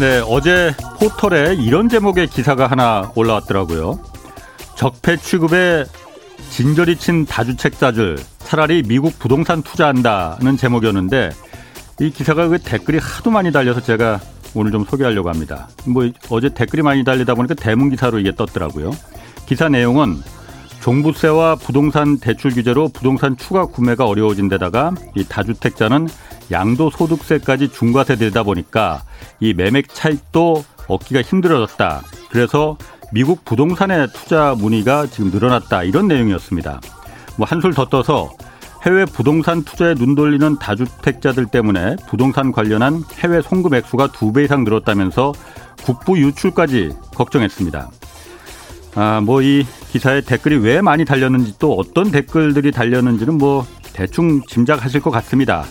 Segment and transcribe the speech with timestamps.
[0.00, 4.00] 네, 어제 포털에 이런 제목의 기사가 하나 올라왔더라고요.
[4.74, 5.84] 적폐 취급에
[6.48, 11.32] 진저리 친 다주택자들 차라리 미국 부동산 투자한다는 제목이었는데
[12.00, 14.20] 이 기사가 그 댓글이 하도 많이 달려서 제가
[14.54, 15.68] 오늘 좀 소개하려고 합니다.
[15.84, 18.92] 뭐 어제 댓글이 많이 달리다 보니까 대문 기사로 이게 떴더라고요.
[19.44, 20.22] 기사 내용은
[20.80, 26.08] 종부세와 부동산 대출 규제로 부동산 추가 구매가 어려워진 데다가 이 다주택자는
[26.50, 29.02] 양도소득세까지 중과세 되다 보니까
[29.40, 32.02] 이 매매 차익도 얻기가 힘들어졌다.
[32.30, 32.76] 그래서
[33.12, 35.82] 미국 부동산의 투자 문의가 지금 늘어났다.
[35.84, 36.80] 이런 내용이었습니다.
[37.36, 38.30] 뭐 한술 더 떠서
[38.86, 44.64] 해외 부동산 투자에 눈 돌리는 다주택자들 때문에 부동산 관련한 해외 송금 액수가 두 배 이상
[44.64, 45.32] 늘었다면서
[45.82, 47.90] 국부 유출까지 걱정했습니다.
[48.94, 55.00] 아, 뭐 이 기사에 댓글이 왜 많이 달렸는지 또 어떤 댓글들이 달렸는지는 뭐 대충 짐작하실
[55.00, 55.64] 것 같습니다.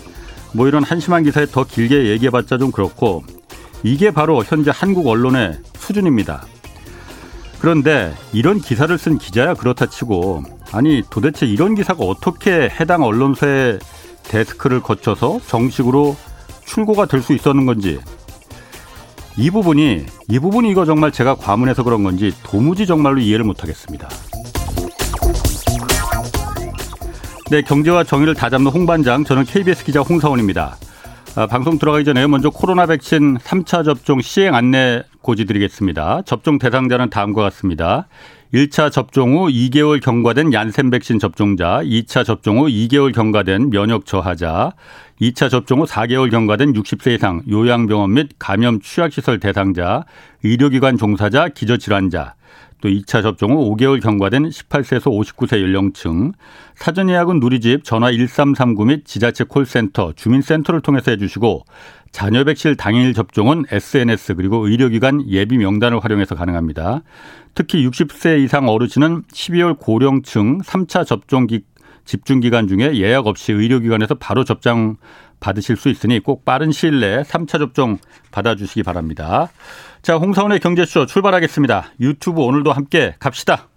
[0.53, 3.23] 뭐 이런 한심한 기사에 더 길게 얘기해봤자 좀 그렇고
[3.83, 6.43] 이게 바로 현재 한국 언론의 수준입니다.
[7.59, 13.79] 그런데 이런 기사를 쓴 기자야 그렇다 치고 아니 도대체 이런 기사가 어떻게 해당 언론사의
[14.23, 16.15] 데스크를 거쳐서 정식으로
[16.65, 17.99] 출고가 될 수 있었는 건지
[19.37, 24.07] 이 부분이 이 부분이 이거 정말 제가 과문해서 그런 건지 도무지 정말로 이해를 못하겠습니다.
[27.49, 30.77] 네, 경제와 정의를 다잡는 홍반장 저는 KBS 기자 홍사원입니다.
[31.35, 36.21] 아, 방송 들어가기 전에 먼저 코로나 백신 3차 접종 시행 안내 고지드리겠습니다.
[36.27, 38.07] 접종 대상자는 다음과 같습니다.
[38.53, 44.73] 1차 접종 후 2개월 경과된 얀센 백신 접종자, 2차 접종 후 2개월 경과된 면역 저하자,
[45.19, 50.03] 2차 접종 후 4개월 경과된 60세 이상 요양병원 및 감염 취약시설 대상자,
[50.43, 52.35] 의료기관 종사자, 기저질환자,
[52.81, 56.31] 또 2차 접종 후 5개월 경과된 18세에서 59세 연령층,
[56.75, 61.65] 사전 예약은 누리집 전화 1339 및 지자체 콜센터, 주민센터를 통해서 해주시고
[62.11, 67.01] 자녀 백실 당일 접종은 SNS 그리고 의료기관 예비 명단을 활용해서 가능합니다.
[67.53, 71.63] 특히 60세 이상 어르신은 12월 고령층 3차 접종 기,
[72.05, 74.95] 집중 기간 중에 예약 없이 의료기관에서 바로 접종
[75.39, 77.97] 받으실 수 있으니 꼭 빠른 시일 내에 3차 접종
[78.31, 79.49] 받아주시기 바랍니다.
[80.01, 81.93] 자, 홍사원의 경제쇼 출발하겠습니다.
[81.99, 83.67] 유튜브 오늘도 함께 갑시다.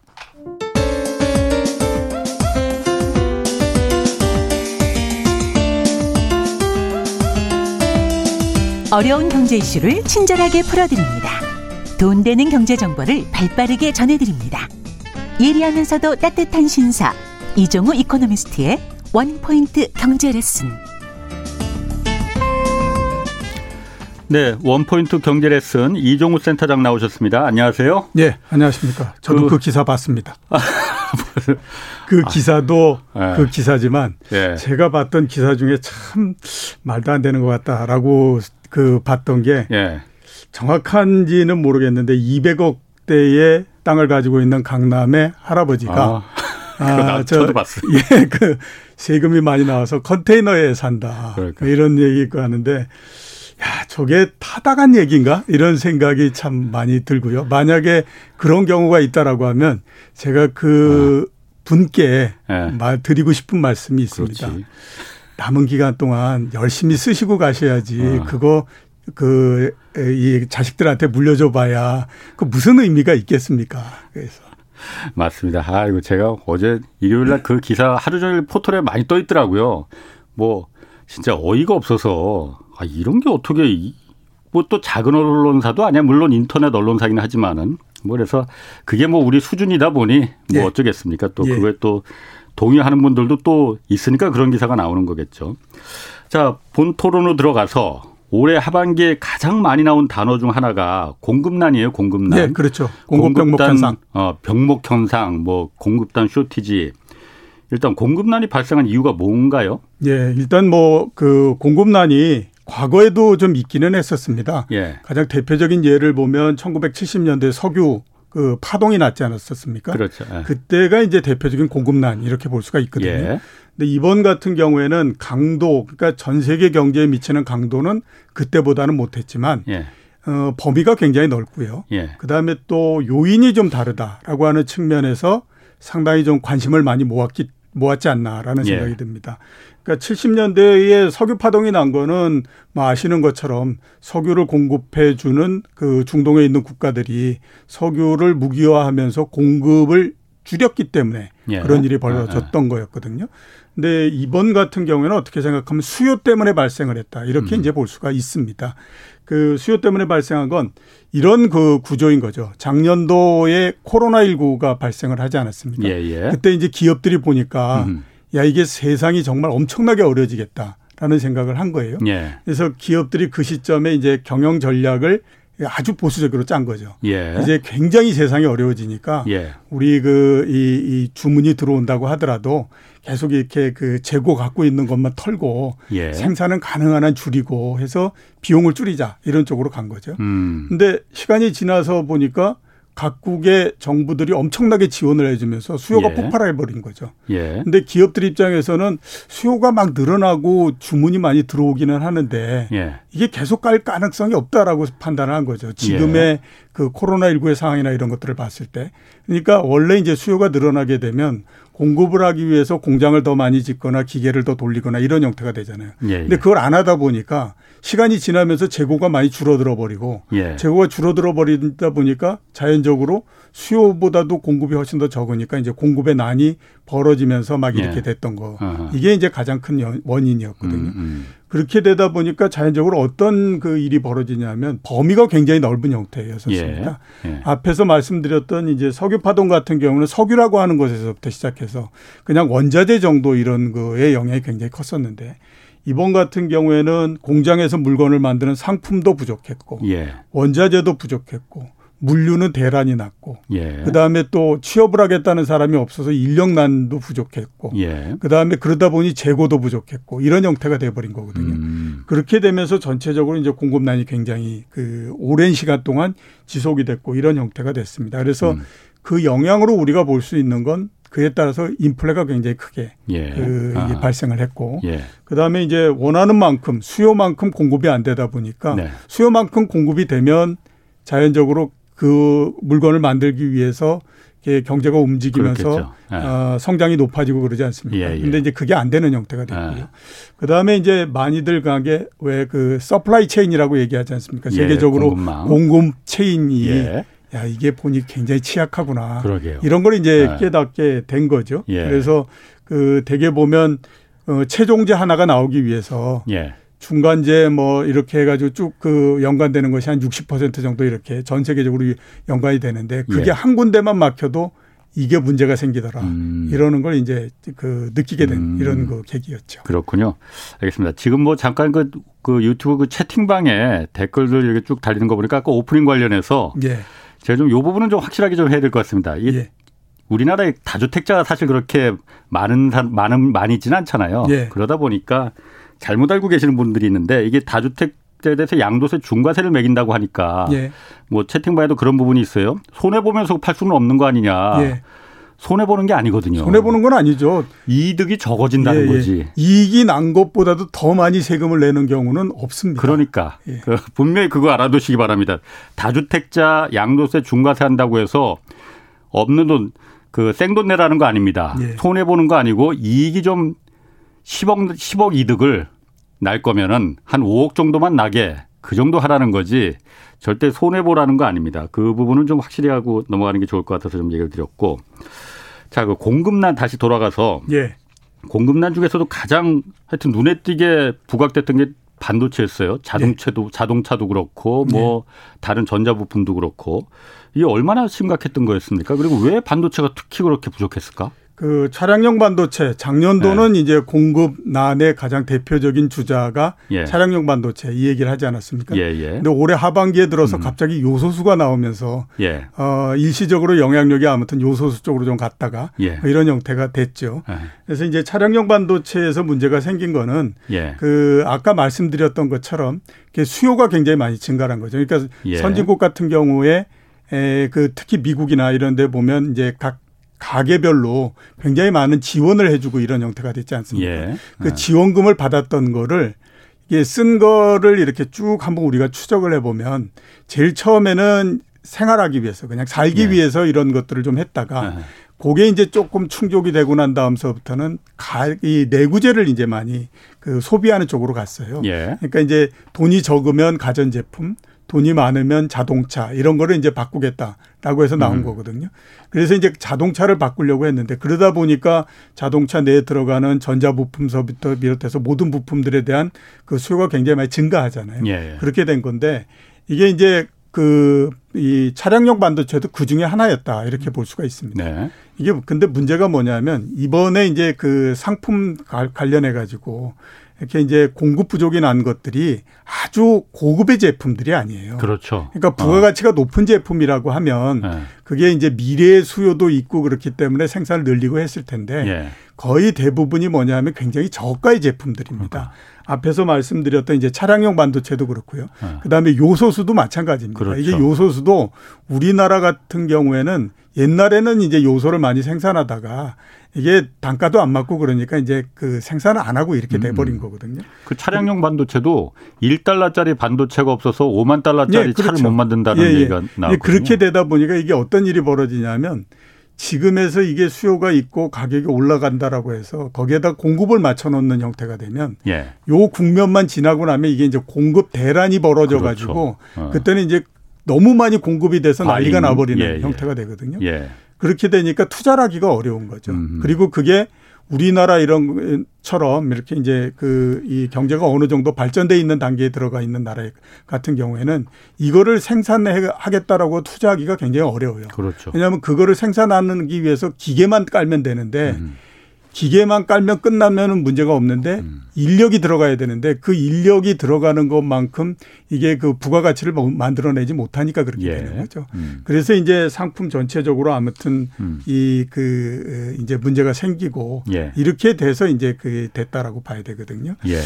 [8.93, 11.41] 어려운 경제 이슈를 친절하게 풀어드립니다.
[11.99, 14.69] 돈 되는 경제 정보를 발빠르게 전해드립니다.
[15.41, 17.15] 예리하면서도 따뜻한 신사
[17.57, 18.79] 이종우 이코노미스트의
[19.15, 20.92] 원포인트 경제 레슨.
[24.33, 27.45] 네, 원포인트 경제 레슨 이종우 센터장 나오셨습니다.
[27.45, 28.07] 안녕하세요.
[28.15, 29.13] 네, 안녕하십니까.
[29.21, 30.37] 저도 그, 그 기사 봤습니다.
[32.09, 33.37] 그 기사도 아, 네.
[33.37, 34.57] 그 기사지만 네.
[34.57, 36.35] 제가 봤던 기사 중에 참
[36.81, 40.01] 말도 안 되는 것 같다라고 그 봤던 게 네.
[40.51, 46.23] 정확한지는 모르겠는데 200억 대의 땅을 가지고 있는 강남의 할아버지가
[46.79, 47.83] 아, 아 저, 도 봤어요.
[47.93, 48.57] 예, 그
[48.97, 51.33] 세금이 많이 나와서 컨테이너에 산다.
[51.35, 51.67] 그러니까.
[51.67, 52.87] 이런 얘기 있고 하는데
[53.63, 55.45] 야, 저게 타당한 얘기인가?
[55.47, 57.45] 이런 생각이 참 많이 들고요.
[57.45, 58.05] 만약에
[58.37, 59.83] 그런 경우가 있다라고 하면
[60.15, 61.33] 제가 그 아.
[61.65, 62.71] 분께 네.
[62.73, 64.47] 말 드리고 싶은 말씀이 있습니다.
[64.47, 64.65] 그렇지.
[65.37, 68.25] 남은 기간 동안 열심히 쓰시고 가셔야지 어.
[68.25, 68.67] 그거
[69.15, 72.07] 그 이 자식들한테 물려줘 봐야
[72.37, 73.83] 그 무슨 의미가 있겠습니까?
[74.13, 74.43] 그래서
[75.15, 75.63] 맞습니다.
[75.67, 79.87] 아이고 제가 어제 일요일 날그 기사 하루 종일 포털에 많이 떠 있더라고요.
[80.35, 80.69] 뭐
[81.07, 83.93] 진짜 어이가 없어서 아, 이런 게 어떻게
[84.51, 86.03] 뭐 또 작은 언론사도 아니야.
[86.03, 88.47] 물론 인터넷 언론사긴 하지만은 뭐 그래서
[88.85, 90.65] 그게 뭐 우리 수준이다 보니 뭐 예.
[90.65, 91.29] 어쩌겠습니까.
[91.35, 91.55] 또 예.
[91.55, 92.03] 그거에 또
[92.57, 95.57] 동의하는 분들도 또 있으니까 그런 기사가 나오는 거겠죠.
[96.29, 102.39] 자, 본 토론으로 들어가서 올해 하반기에 가장 많이 나온 단어 중 하나가 공급난이에요, 공급난.
[102.39, 102.91] 네, 그렇죠.
[103.07, 103.97] 공급 병목 현상.
[104.13, 106.93] 어, 병목 현상, 뭐 공급단 쇼티지.
[107.71, 109.81] 일단 공급난이 발생한 이유가 뭔가요?
[110.05, 114.67] 예, 일단 뭐 그 공급난이 과거에도 좀 있기는 했었습니다.
[114.73, 114.99] 예.
[115.03, 119.93] 가장 대표적인 예를 보면 1970년대 석유 그 파동이 났지 않았었습니까?
[119.93, 120.25] 그렇죠.
[120.33, 120.43] 예.
[120.43, 123.11] 그때가 이제 대표적인 공급난 이렇게 볼 수가 있거든요.
[123.11, 123.41] 예.
[123.77, 129.87] 근데 이번 같은 경우에는 강도 그러니까 전 세계 경제에 미치는 강도는 그때보다는 못했지만 예.
[130.27, 131.85] 어, 범위가 굉장히 넓고요.
[131.93, 132.13] 예.
[132.19, 135.43] 그다음에 또 요인이 좀 다르다라고 하는 측면에서
[135.81, 138.71] 상당히 좀 관심을 많이 모았기 모았지 않나라는 예.
[138.71, 139.39] 생각이 듭니다.
[139.83, 146.63] 그러니까 70년대에 석유 파동이 난 거는 뭐 아시는 것처럼 석유를 공급해 주는 그 중동에 있는
[146.63, 150.15] 국가들이 석유를 무기화하면서 공급을
[150.45, 151.61] 줄였기 때문에 예.
[151.61, 152.69] 그런 일이 벌어졌던 예.
[152.69, 153.27] 거였거든요.
[153.75, 157.25] 근데 이번 같은 경우에는 어떻게 생각하면 수요 때문에 발생을 했다.
[157.25, 157.61] 이렇게 음.
[157.61, 158.75] 이제 볼 수가 있습니다.
[159.25, 160.73] 그 수요 때문에 발생한 건
[161.13, 162.53] 이런 그 구조인 거죠.
[162.59, 165.89] 작년도에 코로나19가 발생을 하지 않았습니까?
[165.89, 166.31] 예, 예.
[166.31, 168.05] 그때 이제 기업들이 보니까 음.
[168.35, 170.77] 야, 이게 세상이 정말 엄청나게 어려지겠다.
[171.01, 171.99] 라는 생각을 한 거예요.
[172.07, 172.37] 예.
[172.45, 175.23] 그래서 기업들이 그 시점에 이제 경영 전략을
[175.65, 176.95] 아주 보수적으로 짠 거죠.
[177.05, 177.39] 예.
[177.43, 179.53] 이제 굉장히 세상이 어려워지니까 예.
[179.69, 182.69] 우리 그이 이 주문이 들어온다고 하더라도
[183.03, 186.13] 계속 이렇게 그 재고 갖고 있는 것만 털고 예.
[186.13, 190.17] 생산은 가능한 한 줄이고 해서 비용을 줄이자 이런 쪽으로 간 거죠.
[190.21, 190.67] 음.
[190.69, 192.57] 근데 시간이 지나서 보니까
[192.95, 196.15] 각국의 정부들이 엄청나게 지원을 해주면서 수요가 예.
[196.15, 197.11] 폭발해버린 거죠.
[197.31, 197.63] 예.
[197.65, 202.95] 근데 기업들 입장에서는 수요가 막 늘어나고 주문이 많이 들어오기는 하는데 예.
[203.11, 205.73] 이게 계속 갈 가능성이 없다라고 판단을 한 거죠.
[205.73, 206.41] 지금의 예.
[206.73, 208.91] 그 코로나19의 상황이나 이런 것들을 봤을 때.
[209.27, 214.55] 그러니까 원래 이제 수요가 늘어나게 되면 공급을 하기 위해서 공장을 더 많이 짓거나 기계를 더
[214.57, 215.91] 돌리거나 이런 형태가 되잖아요.
[216.05, 216.19] 예, 예.
[216.21, 220.57] 근데 그걸 안 하다 보니까 시간이 지나면서 재고가 많이 줄어들어 버리고 예.
[220.57, 227.77] 재고가 줄어들어 버리다 보니까 자연적으로 수요보다도 공급이 훨씬 더 적으니까 이제 공급의 난이 벌어지면서 막
[227.77, 228.03] 이렇게 예.
[228.03, 228.57] 됐던 거.
[228.61, 228.91] 어허.
[228.95, 230.77] 이게 이제 가장 큰 원인이었거든요.
[230.77, 231.27] 음, 음.
[231.53, 236.99] 그렇게 되다 보니까 자연적으로 어떤 그 일이 벌어지냐면 범위가 굉장히 넓은 형태였었습니다.
[237.27, 237.29] 예.
[237.29, 237.41] 예.
[237.45, 241.91] 앞에서 말씀드렸던 이제 석유 파동 같은 경우는 석유라고 하는 것에서부터 시작해서
[242.25, 245.37] 그냥 원자재 정도 이런 거에 영향이 굉장히 컸었는데
[245.85, 250.15] 이번 같은 경우에는 공장에서 물건을 만드는 상품도 부족했고 예.
[250.31, 251.69] 원자재도 부족했고
[252.05, 253.83] 물류는 대란이 났고 예.
[253.85, 258.17] 그다음에 또 취업을 하겠다는 사람이 없어서 인력난도 부족했고 예.
[258.19, 261.55] 그다음에 그러다 보니 재고도 부족했고 이런 형태가 돼 버린 거거든요.
[261.55, 262.03] 음.
[262.07, 266.15] 그렇게 되면서 전체적으로 이제 공급난이 굉장히 그 오랜 시간 동안
[266.47, 268.19] 지속이 됐고 이런 형태가 됐습니다.
[268.19, 268.63] 그래서 음.
[269.03, 273.31] 그 영향으로 우리가 볼 수 있는 건 그에 따라서 인플레가 굉장히 크게 예.
[273.31, 274.01] 그 아.
[274.01, 275.03] 발생을 했고 예.
[275.23, 278.89] 그다음에 이제 원하는 만큼 수요만큼 공급이 안 되다 보니까 네.
[279.07, 280.57] 수요만큼 공급이 되면
[281.05, 281.71] 자연적으로
[282.03, 284.01] 그 물건을 만들기 위해서
[284.65, 286.17] 경제가 움직이면서 예.
[286.17, 287.97] 어, 성장이 높아지고 그러지 않습니까?
[288.11, 288.21] 예, 예.
[288.21, 289.75] 근데 이제 그게 안 되는 형태가 됐고요.
[289.79, 289.87] 예.
[290.37, 294.51] 그 다음에 이제 많이들 가게 왜 그 supply chain이라고 얘기하지 않습니까?
[294.51, 295.47] 예, 세계적으로 공급망.
[295.47, 297.05] 공급 체인이 예.
[297.37, 299.21] 야 이게 보니 굉장히 취약하구나.
[299.23, 299.61] 그러게요.
[299.63, 300.37] 이런 걸 이제 네.
[300.41, 301.63] 깨닫게 된 거죠.
[301.69, 301.85] 예.
[301.85, 302.27] 그래서
[302.65, 303.79] 그 대개 보면
[304.27, 306.55] 어, 최종재 하나가 나오기 위해서 예.
[306.83, 311.85] 중간제 뭐 이렇게 해가지고 쭉 그 연관되는 것이 한 60% 정도 이렇게 전 세계적으로
[312.29, 313.31] 연관이 되는데 그게 예.
[313.31, 314.51] 한 군데만 막혀도
[314.97, 316.01] 이게 문제가 생기더라.
[316.01, 316.49] 음.
[316.51, 318.59] 이러는 걸 이제 그 느끼게 된 음.
[318.61, 319.63] 이런 그 계기였죠.
[319.63, 320.15] 그렇군요.
[320.61, 320.97] 알겠습니다.
[320.97, 321.91] 지금 뭐 잠깐 그,
[322.23, 326.79] 그 유튜브 그 채팅방에 댓글들 이렇게 쭉 달리는 거 보니까 아까 오프닝 관련해서 예.
[327.21, 329.17] 제가 좀이 부분은 좀 확실하게 좀 해야 될 것 같습니다.
[329.17, 329.51] 이게 예.
[330.09, 331.93] 우리나라의 다주택자가 사실 그렇게
[332.29, 334.27] 많은 많은 많이 있지는 않잖아요.
[334.31, 334.49] 예.
[334.51, 335.33] 그러다 보니까
[335.83, 340.73] 잘못 알고 계시는 분들이 있는데 이게 다주택자에 대해서 양도세 중과세를 매긴다고 하니까 예.
[341.09, 342.57] 뭐 채팅방에도 그런 부분이 있어요.
[342.73, 344.63] 손해 보면서 팔 수는 없는 거 아니냐.
[344.63, 344.83] 예.
[345.37, 346.39] 손해 보는 게 아니거든요.
[346.39, 347.45] 손해 보는 건 아니죠.
[347.67, 348.87] 이득이 적어진다는 예, 예.
[348.87, 349.27] 거지.
[349.35, 352.81] 이익이 난 것보다도 더 많이 세금을 내는 경우는 없습니다.
[352.81, 353.59] 그러니까 예.
[353.65, 355.39] 그 분명히 그거 알아두시기 바랍니다.
[355.75, 358.37] 다주택자 양도세 중과세 한다고 해서
[359.11, 359.73] 없는 돈
[360.13, 361.57] 그 생돈 내라는 거 아닙니다.
[361.61, 361.75] 예.
[361.79, 363.55] 손해 보는 거 아니고 이익이 좀
[364.25, 365.67] 10억 10억 이득을
[366.23, 369.77] 날 거면은 한 5억 정도만 나게 그 정도 하라는 거지
[370.21, 371.67] 절대 손해 보라는 거 아닙니다.
[371.73, 374.79] 그 부분은 좀 확실히 하고 넘어가는 게 좋을 것 같아서 좀 얘기를 드렸고
[375.69, 377.75] 자, 그 공급난 다시 돌아가서 예.
[378.29, 381.67] 공급난 중에서도 가장 하여튼 눈에 띄게 부각됐던 게
[381.99, 382.79] 반도체였어요.
[382.83, 383.51] 자동차도 예.
[383.51, 385.39] 자동차도 그렇고 뭐 예.
[385.41, 386.87] 다른 전자 부품도 그렇고
[387.35, 388.95] 이게 얼마나 심각했던 거였습니까?
[388.95, 391.11] 그리고 왜 반도체가 특히 그렇게 부족했을까?
[391.43, 393.59] 그 차량용 반도체 작년도는 네.
[393.59, 396.85] 이제 공급 난의 가장 대표적인 주자가 예.
[396.85, 398.77] 차량용 반도체 이 얘기를 하지 않았습니까?
[398.77, 399.11] 예, 예.
[399.11, 400.41] 근데 올해 하반기에 들어서 음.
[400.41, 402.47] 갑자기 요소수가 나오면서 예.
[402.57, 405.97] 어 일시적으로 영향력이 아무튼 요소수 쪽으로 좀 갔다가 예.
[405.97, 407.25] 뭐 이런 형태가 됐죠.
[407.29, 407.35] 예.
[407.67, 410.77] 그래서 이제 차량용 반도체에서 문제가 생긴 거는 예.
[410.79, 412.83] 그 아까 말씀드렸던 것처럼
[413.25, 414.79] 수요가 굉장히 많이 증가한 거죠.
[414.79, 416.67] 그러니까 선진국 같은 경우에
[417.13, 419.82] 에, 그 특히 미국이나 이런 데 보면 이제 각
[420.23, 423.91] 가게별로 굉장히 많은 지원을 해주고 이런 형태가 됐지 않습니까?
[423.91, 424.17] 예.
[424.39, 424.55] 그 아.
[424.55, 426.15] 지원금을 받았던 거를
[426.69, 429.91] 이게 쓴 거를 이렇게 쭉 한번 우리가 추적을 해보면
[430.29, 433.11] 제일 처음에는 생활하기 위해서 그냥 살기 예.
[433.11, 434.83] 위해서 이런 것들을 좀 했다가 예.
[435.19, 439.89] 그게 이제 조금 충족이 되고 난 다음서부터는 가, 이 내구재를 이제 많이
[440.21, 441.63] 그 소비하는 쪽으로 갔어요.
[441.65, 441.97] 예.
[441.99, 444.37] 그러니까 이제 돈이 적으면 가전제품,
[444.69, 448.25] 돈이 많으면 자동차 이런 거를 이제 바꾸겠다라고 해서 나온 음.
[448.25, 448.69] 거거든요.
[449.11, 456.11] 그래서 이제 자동차를 바꾸려고 했는데 그러다 보니까 자동차 내에 들어가는 전자부품서부터 비롯해서 모든 부품들에 대한
[456.45, 458.05] 그 수요가 굉장히 많이 증가하잖아요.
[458.07, 458.37] 예.
[458.41, 459.27] 그렇게 된 건데
[459.69, 464.63] 이게 이제 그 이 차량용 반도체도 그 중에 하나였다 이렇게 볼 수가 있습니다.
[464.63, 464.91] 네.
[465.17, 468.57] 이게 근데 문제가 뭐냐면 이번에 이제 그 상품
[468.93, 469.95] 관련해 가지고
[470.43, 474.77] 이렇게 이제 공급 부족이 난 것들이 아주 고급의 제품들이 아니에요.
[474.79, 475.31] 그렇죠.
[475.33, 476.13] 그러니까 부가가치가 어.
[476.13, 477.83] 높은 제품이라고 하면 네.
[478.03, 482.09] 그게 이제 미래의 수요도 있고 그렇기 때문에 생산을 늘리고 했을 텐데 예.
[482.37, 485.29] 거의 대부분이 뭐냐면 굉장히 저가의 제품들입니다.
[485.29, 485.53] 그러니까.
[485.87, 488.49] 앞에서 말씀드렸던 이제 차량용 반도체도 그렇고요.
[488.63, 488.79] 네.
[488.83, 490.39] 그다음에 요소수도 마찬가지입니다.
[490.39, 490.61] 그렇죠.
[490.61, 491.51] 이게 요소수도
[491.89, 496.17] 우리나라 같은 경우에는 옛날에는 이제 요소를 많이 생산하다가
[496.55, 500.21] 이게 단가도 안 맞고 그러니까 이제 그 생산을 안 하고 이렇게 돼 버린 음.
[500.21, 500.61] 거거든요.
[500.85, 502.13] 그 차량용 반도체도
[502.43, 505.03] 1달러짜리 반도체가 없어서 5만 달러짜리 예, 그렇죠.
[505.03, 505.95] 차를 못 만든다는 예, 예.
[505.95, 506.59] 얘기가 나오거든요.
[506.59, 509.07] 그렇게 되다 보니까 이게 어떤 일이 벌어지냐면
[509.57, 515.53] 지금에서 이게 수요가 있고 가격이 올라간다라고 해서 거기에다 공급을 맞춰 놓는 형태가 되면 예.
[515.69, 519.69] 요 국면만 지나고 나면 이게 이제 공급 대란이 벌어져 가지고 그렇죠.
[519.69, 519.71] 어.
[519.71, 520.23] 그때는 이제
[520.65, 522.81] 너무 많이 공급이 돼서 난리가 나버리는 예, 예.
[522.81, 523.59] 형태가 되거든요.
[523.63, 523.89] 예.
[524.19, 526.13] 그렇게 되니까 투자를 하기가 어려운 거죠.
[526.13, 526.39] 음.
[526.43, 527.09] 그리고 그게
[527.53, 533.05] 우리나라 이런 처럼 이렇게 이제 그 이 경제가 어느 정도 발전돼 있는 단계에 들어가 있는
[533.05, 533.25] 나라
[533.67, 534.47] 같은 경우에는
[534.79, 537.89] 이거를 생산하겠다라고 투자하기가 굉장히 어려워요.
[537.89, 538.31] 그렇죠.
[538.35, 541.77] 왜냐하면 그거를 생산하기 위해서 기계만 깔면 되는데 음.
[542.33, 544.83] 기계만 깔면 끝나면은 문제가 없는데 음.
[544.95, 548.17] 인력이 들어가야 되는데 그 인력이 들어가는 것만큼
[548.51, 551.17] 이게 그 부가가치를 뭐 만들어내지 못하니까 그렇게 예.
[551.17, 551.67] 되는 거죠.
[551.75, 552.01] 음.
[552.05, 554.61] 그래서 이제 상품 전체적으로 아무튼 음.
[554.67, 557.53] 이그 이제 문제가 생기고 예.
[557.57, 560.17] 이렇게 돼서 이제 그 됐다라고 봐야 되거든요.
[560.27, 560.41] 예.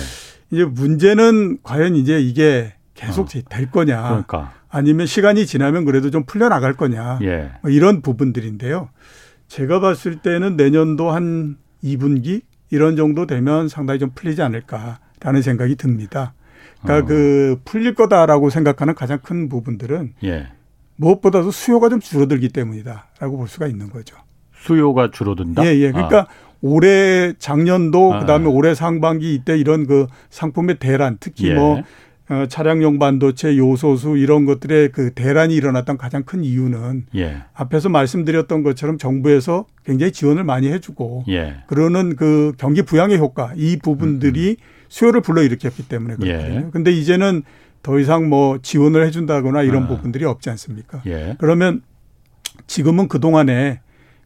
[0.51, 3.41] 이제 문제는 과연 이제 이게 계속 어.
[3.49, 4.03] 될 거냐.
[4.03, 4.53] 그러니까.
[4.69, 7.21] 아니면 시간이 지나면 그래도 좀 풀려나갈 거냐.
[7.23, 7.53] 예.
[7.63, 8.91] 뭐 이런 부분들인데요.
[9.49, 16.35] 제가 봤을 때는 내년도 한 2분기 이런 정도 되면 상당히 좀 풀리지 않을까라는 생각이 듭니다.
[16.83, 17.09] 그러니까 어.
[17.09, 20.49] 그 풀릴 거다라고 생각하는 가장 큰 부분들은 예.
[20.97, 24.17] 무엇보다도 수요가 좀 줄어들기 때문이다라고 볼 수가 있는 거죠.
[24.55, 25.65] 수요가 줄어든다?
[25.65, 25.93] 예, 예.
[25.93, 26.27] 그러니까 아.
[26.61, 28.21] 올해 작년도 아.
[28.21, 31.55] 그다음에 올해 상반기 이때 이런 그 상품의 대란 특히 예.
[31.55, 31.83] 뭐
[32.29, 37.43] 어, 차량용 반도체, 요소수 이런 것들의 그 대란이 일어났던 가장 큰 이유는 예.
[37.55, 41.59] 앞에서 말씀드렸던 것처럼 정부에서 굉장히 지원을 많이 해주고 예.
[41.69, 44.87] 그러는 그 경기 부양의 효과 이 부분들이 음, 음.
[44.89, 46.67] 수요를 불러일으켰기 때문에 그렇거든요.
[46.67, 46.71] 예.
[46.73, 47.43] 근데 이제는
[47.83, 49.89] 더 이상 뭐 지원을 해준다거나 이런 아.
[49.89, 51.03] 부분들이 없지 않습니까?
[51.07, 51.37] 예.
[51.39, 51.83] 그러면
[52.67, 53.81] 지금은 그 동안에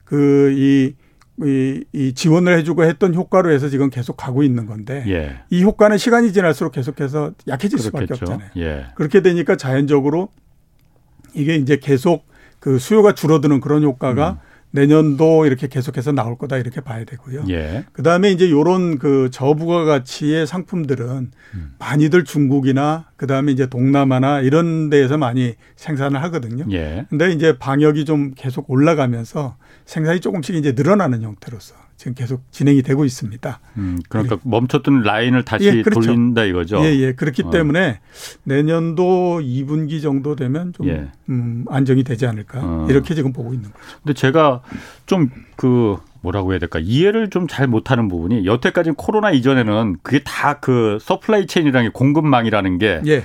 [0.04, 0.94] 그 이
[1.42, 5.40] 이, 이 지원을 해주고 했던 효과로 해서 지금 계속 가고 있는 건데 예.
[5.50, 8.14] 이 효과는 시간이 지날수록 계속해서 약해질 그렇겠죠.
[8.14, 8.50] 수밖에 없잖아요.
[8.58, 8.86] 예.
[8.94, 10.28] 그렇게 되니까 자연적으로
[11.34, 12.26] 이게 이제 계속
[12.58, 14.49] 그 수요가 줄어드는 그런 효과가 음.
[14.72, 17.44] 내년도 이렇게 계속해서 나올 거다 이렇게 봐야 되고요.
[17.48, 17.84] 예.
[17.92, 21.74] 그다음에 이제 요런 그 저부가 가치의 상품들은 음.
[21.78, 26.64] 많이들 중국이나 그다음에 이제 동남아나 이런 데에서 많이 생산을 하거든요.
[26.72, 27.06] 예.
[27.10, 33.04] 근데 이제 방역이 좀 계속 올라가면서 생산이 조금씩 이제 늘어나는 형태로서 지금 계속 진행이 되고
[33.04, 33.60] 있습니다.
[33.76, 34.42] 음, 그러니까 네.
[34.44, 36.00] 멈췄던 라인을 다시 예, 그렇죠.
[36.00, 36.82] 돌린다 이거죠.
[36.82, 37.12] 예, 예.
[37.12, 37.50] 그렇기 어.
[37.50, 38.00] 때문에
[38.42, 41.10] 내년도 2분기 정도 되면 좀 예.
[41.28, 42.86] 음, 안정이 되지 않을까 어.
[42.88, 43.84] 이렇게 지금 보고 있는 거죠.
[44.02, 44.62] 근데 제가
[45.04, 50.98] 좀그 뭐라고 해야 될까 이해를 좀 잘 못하는 부분이 여태까지 코로나 이전에는 그게 다 그
[51.00, 53.24] supply chain이라는 게 공급망이라는 게다 예.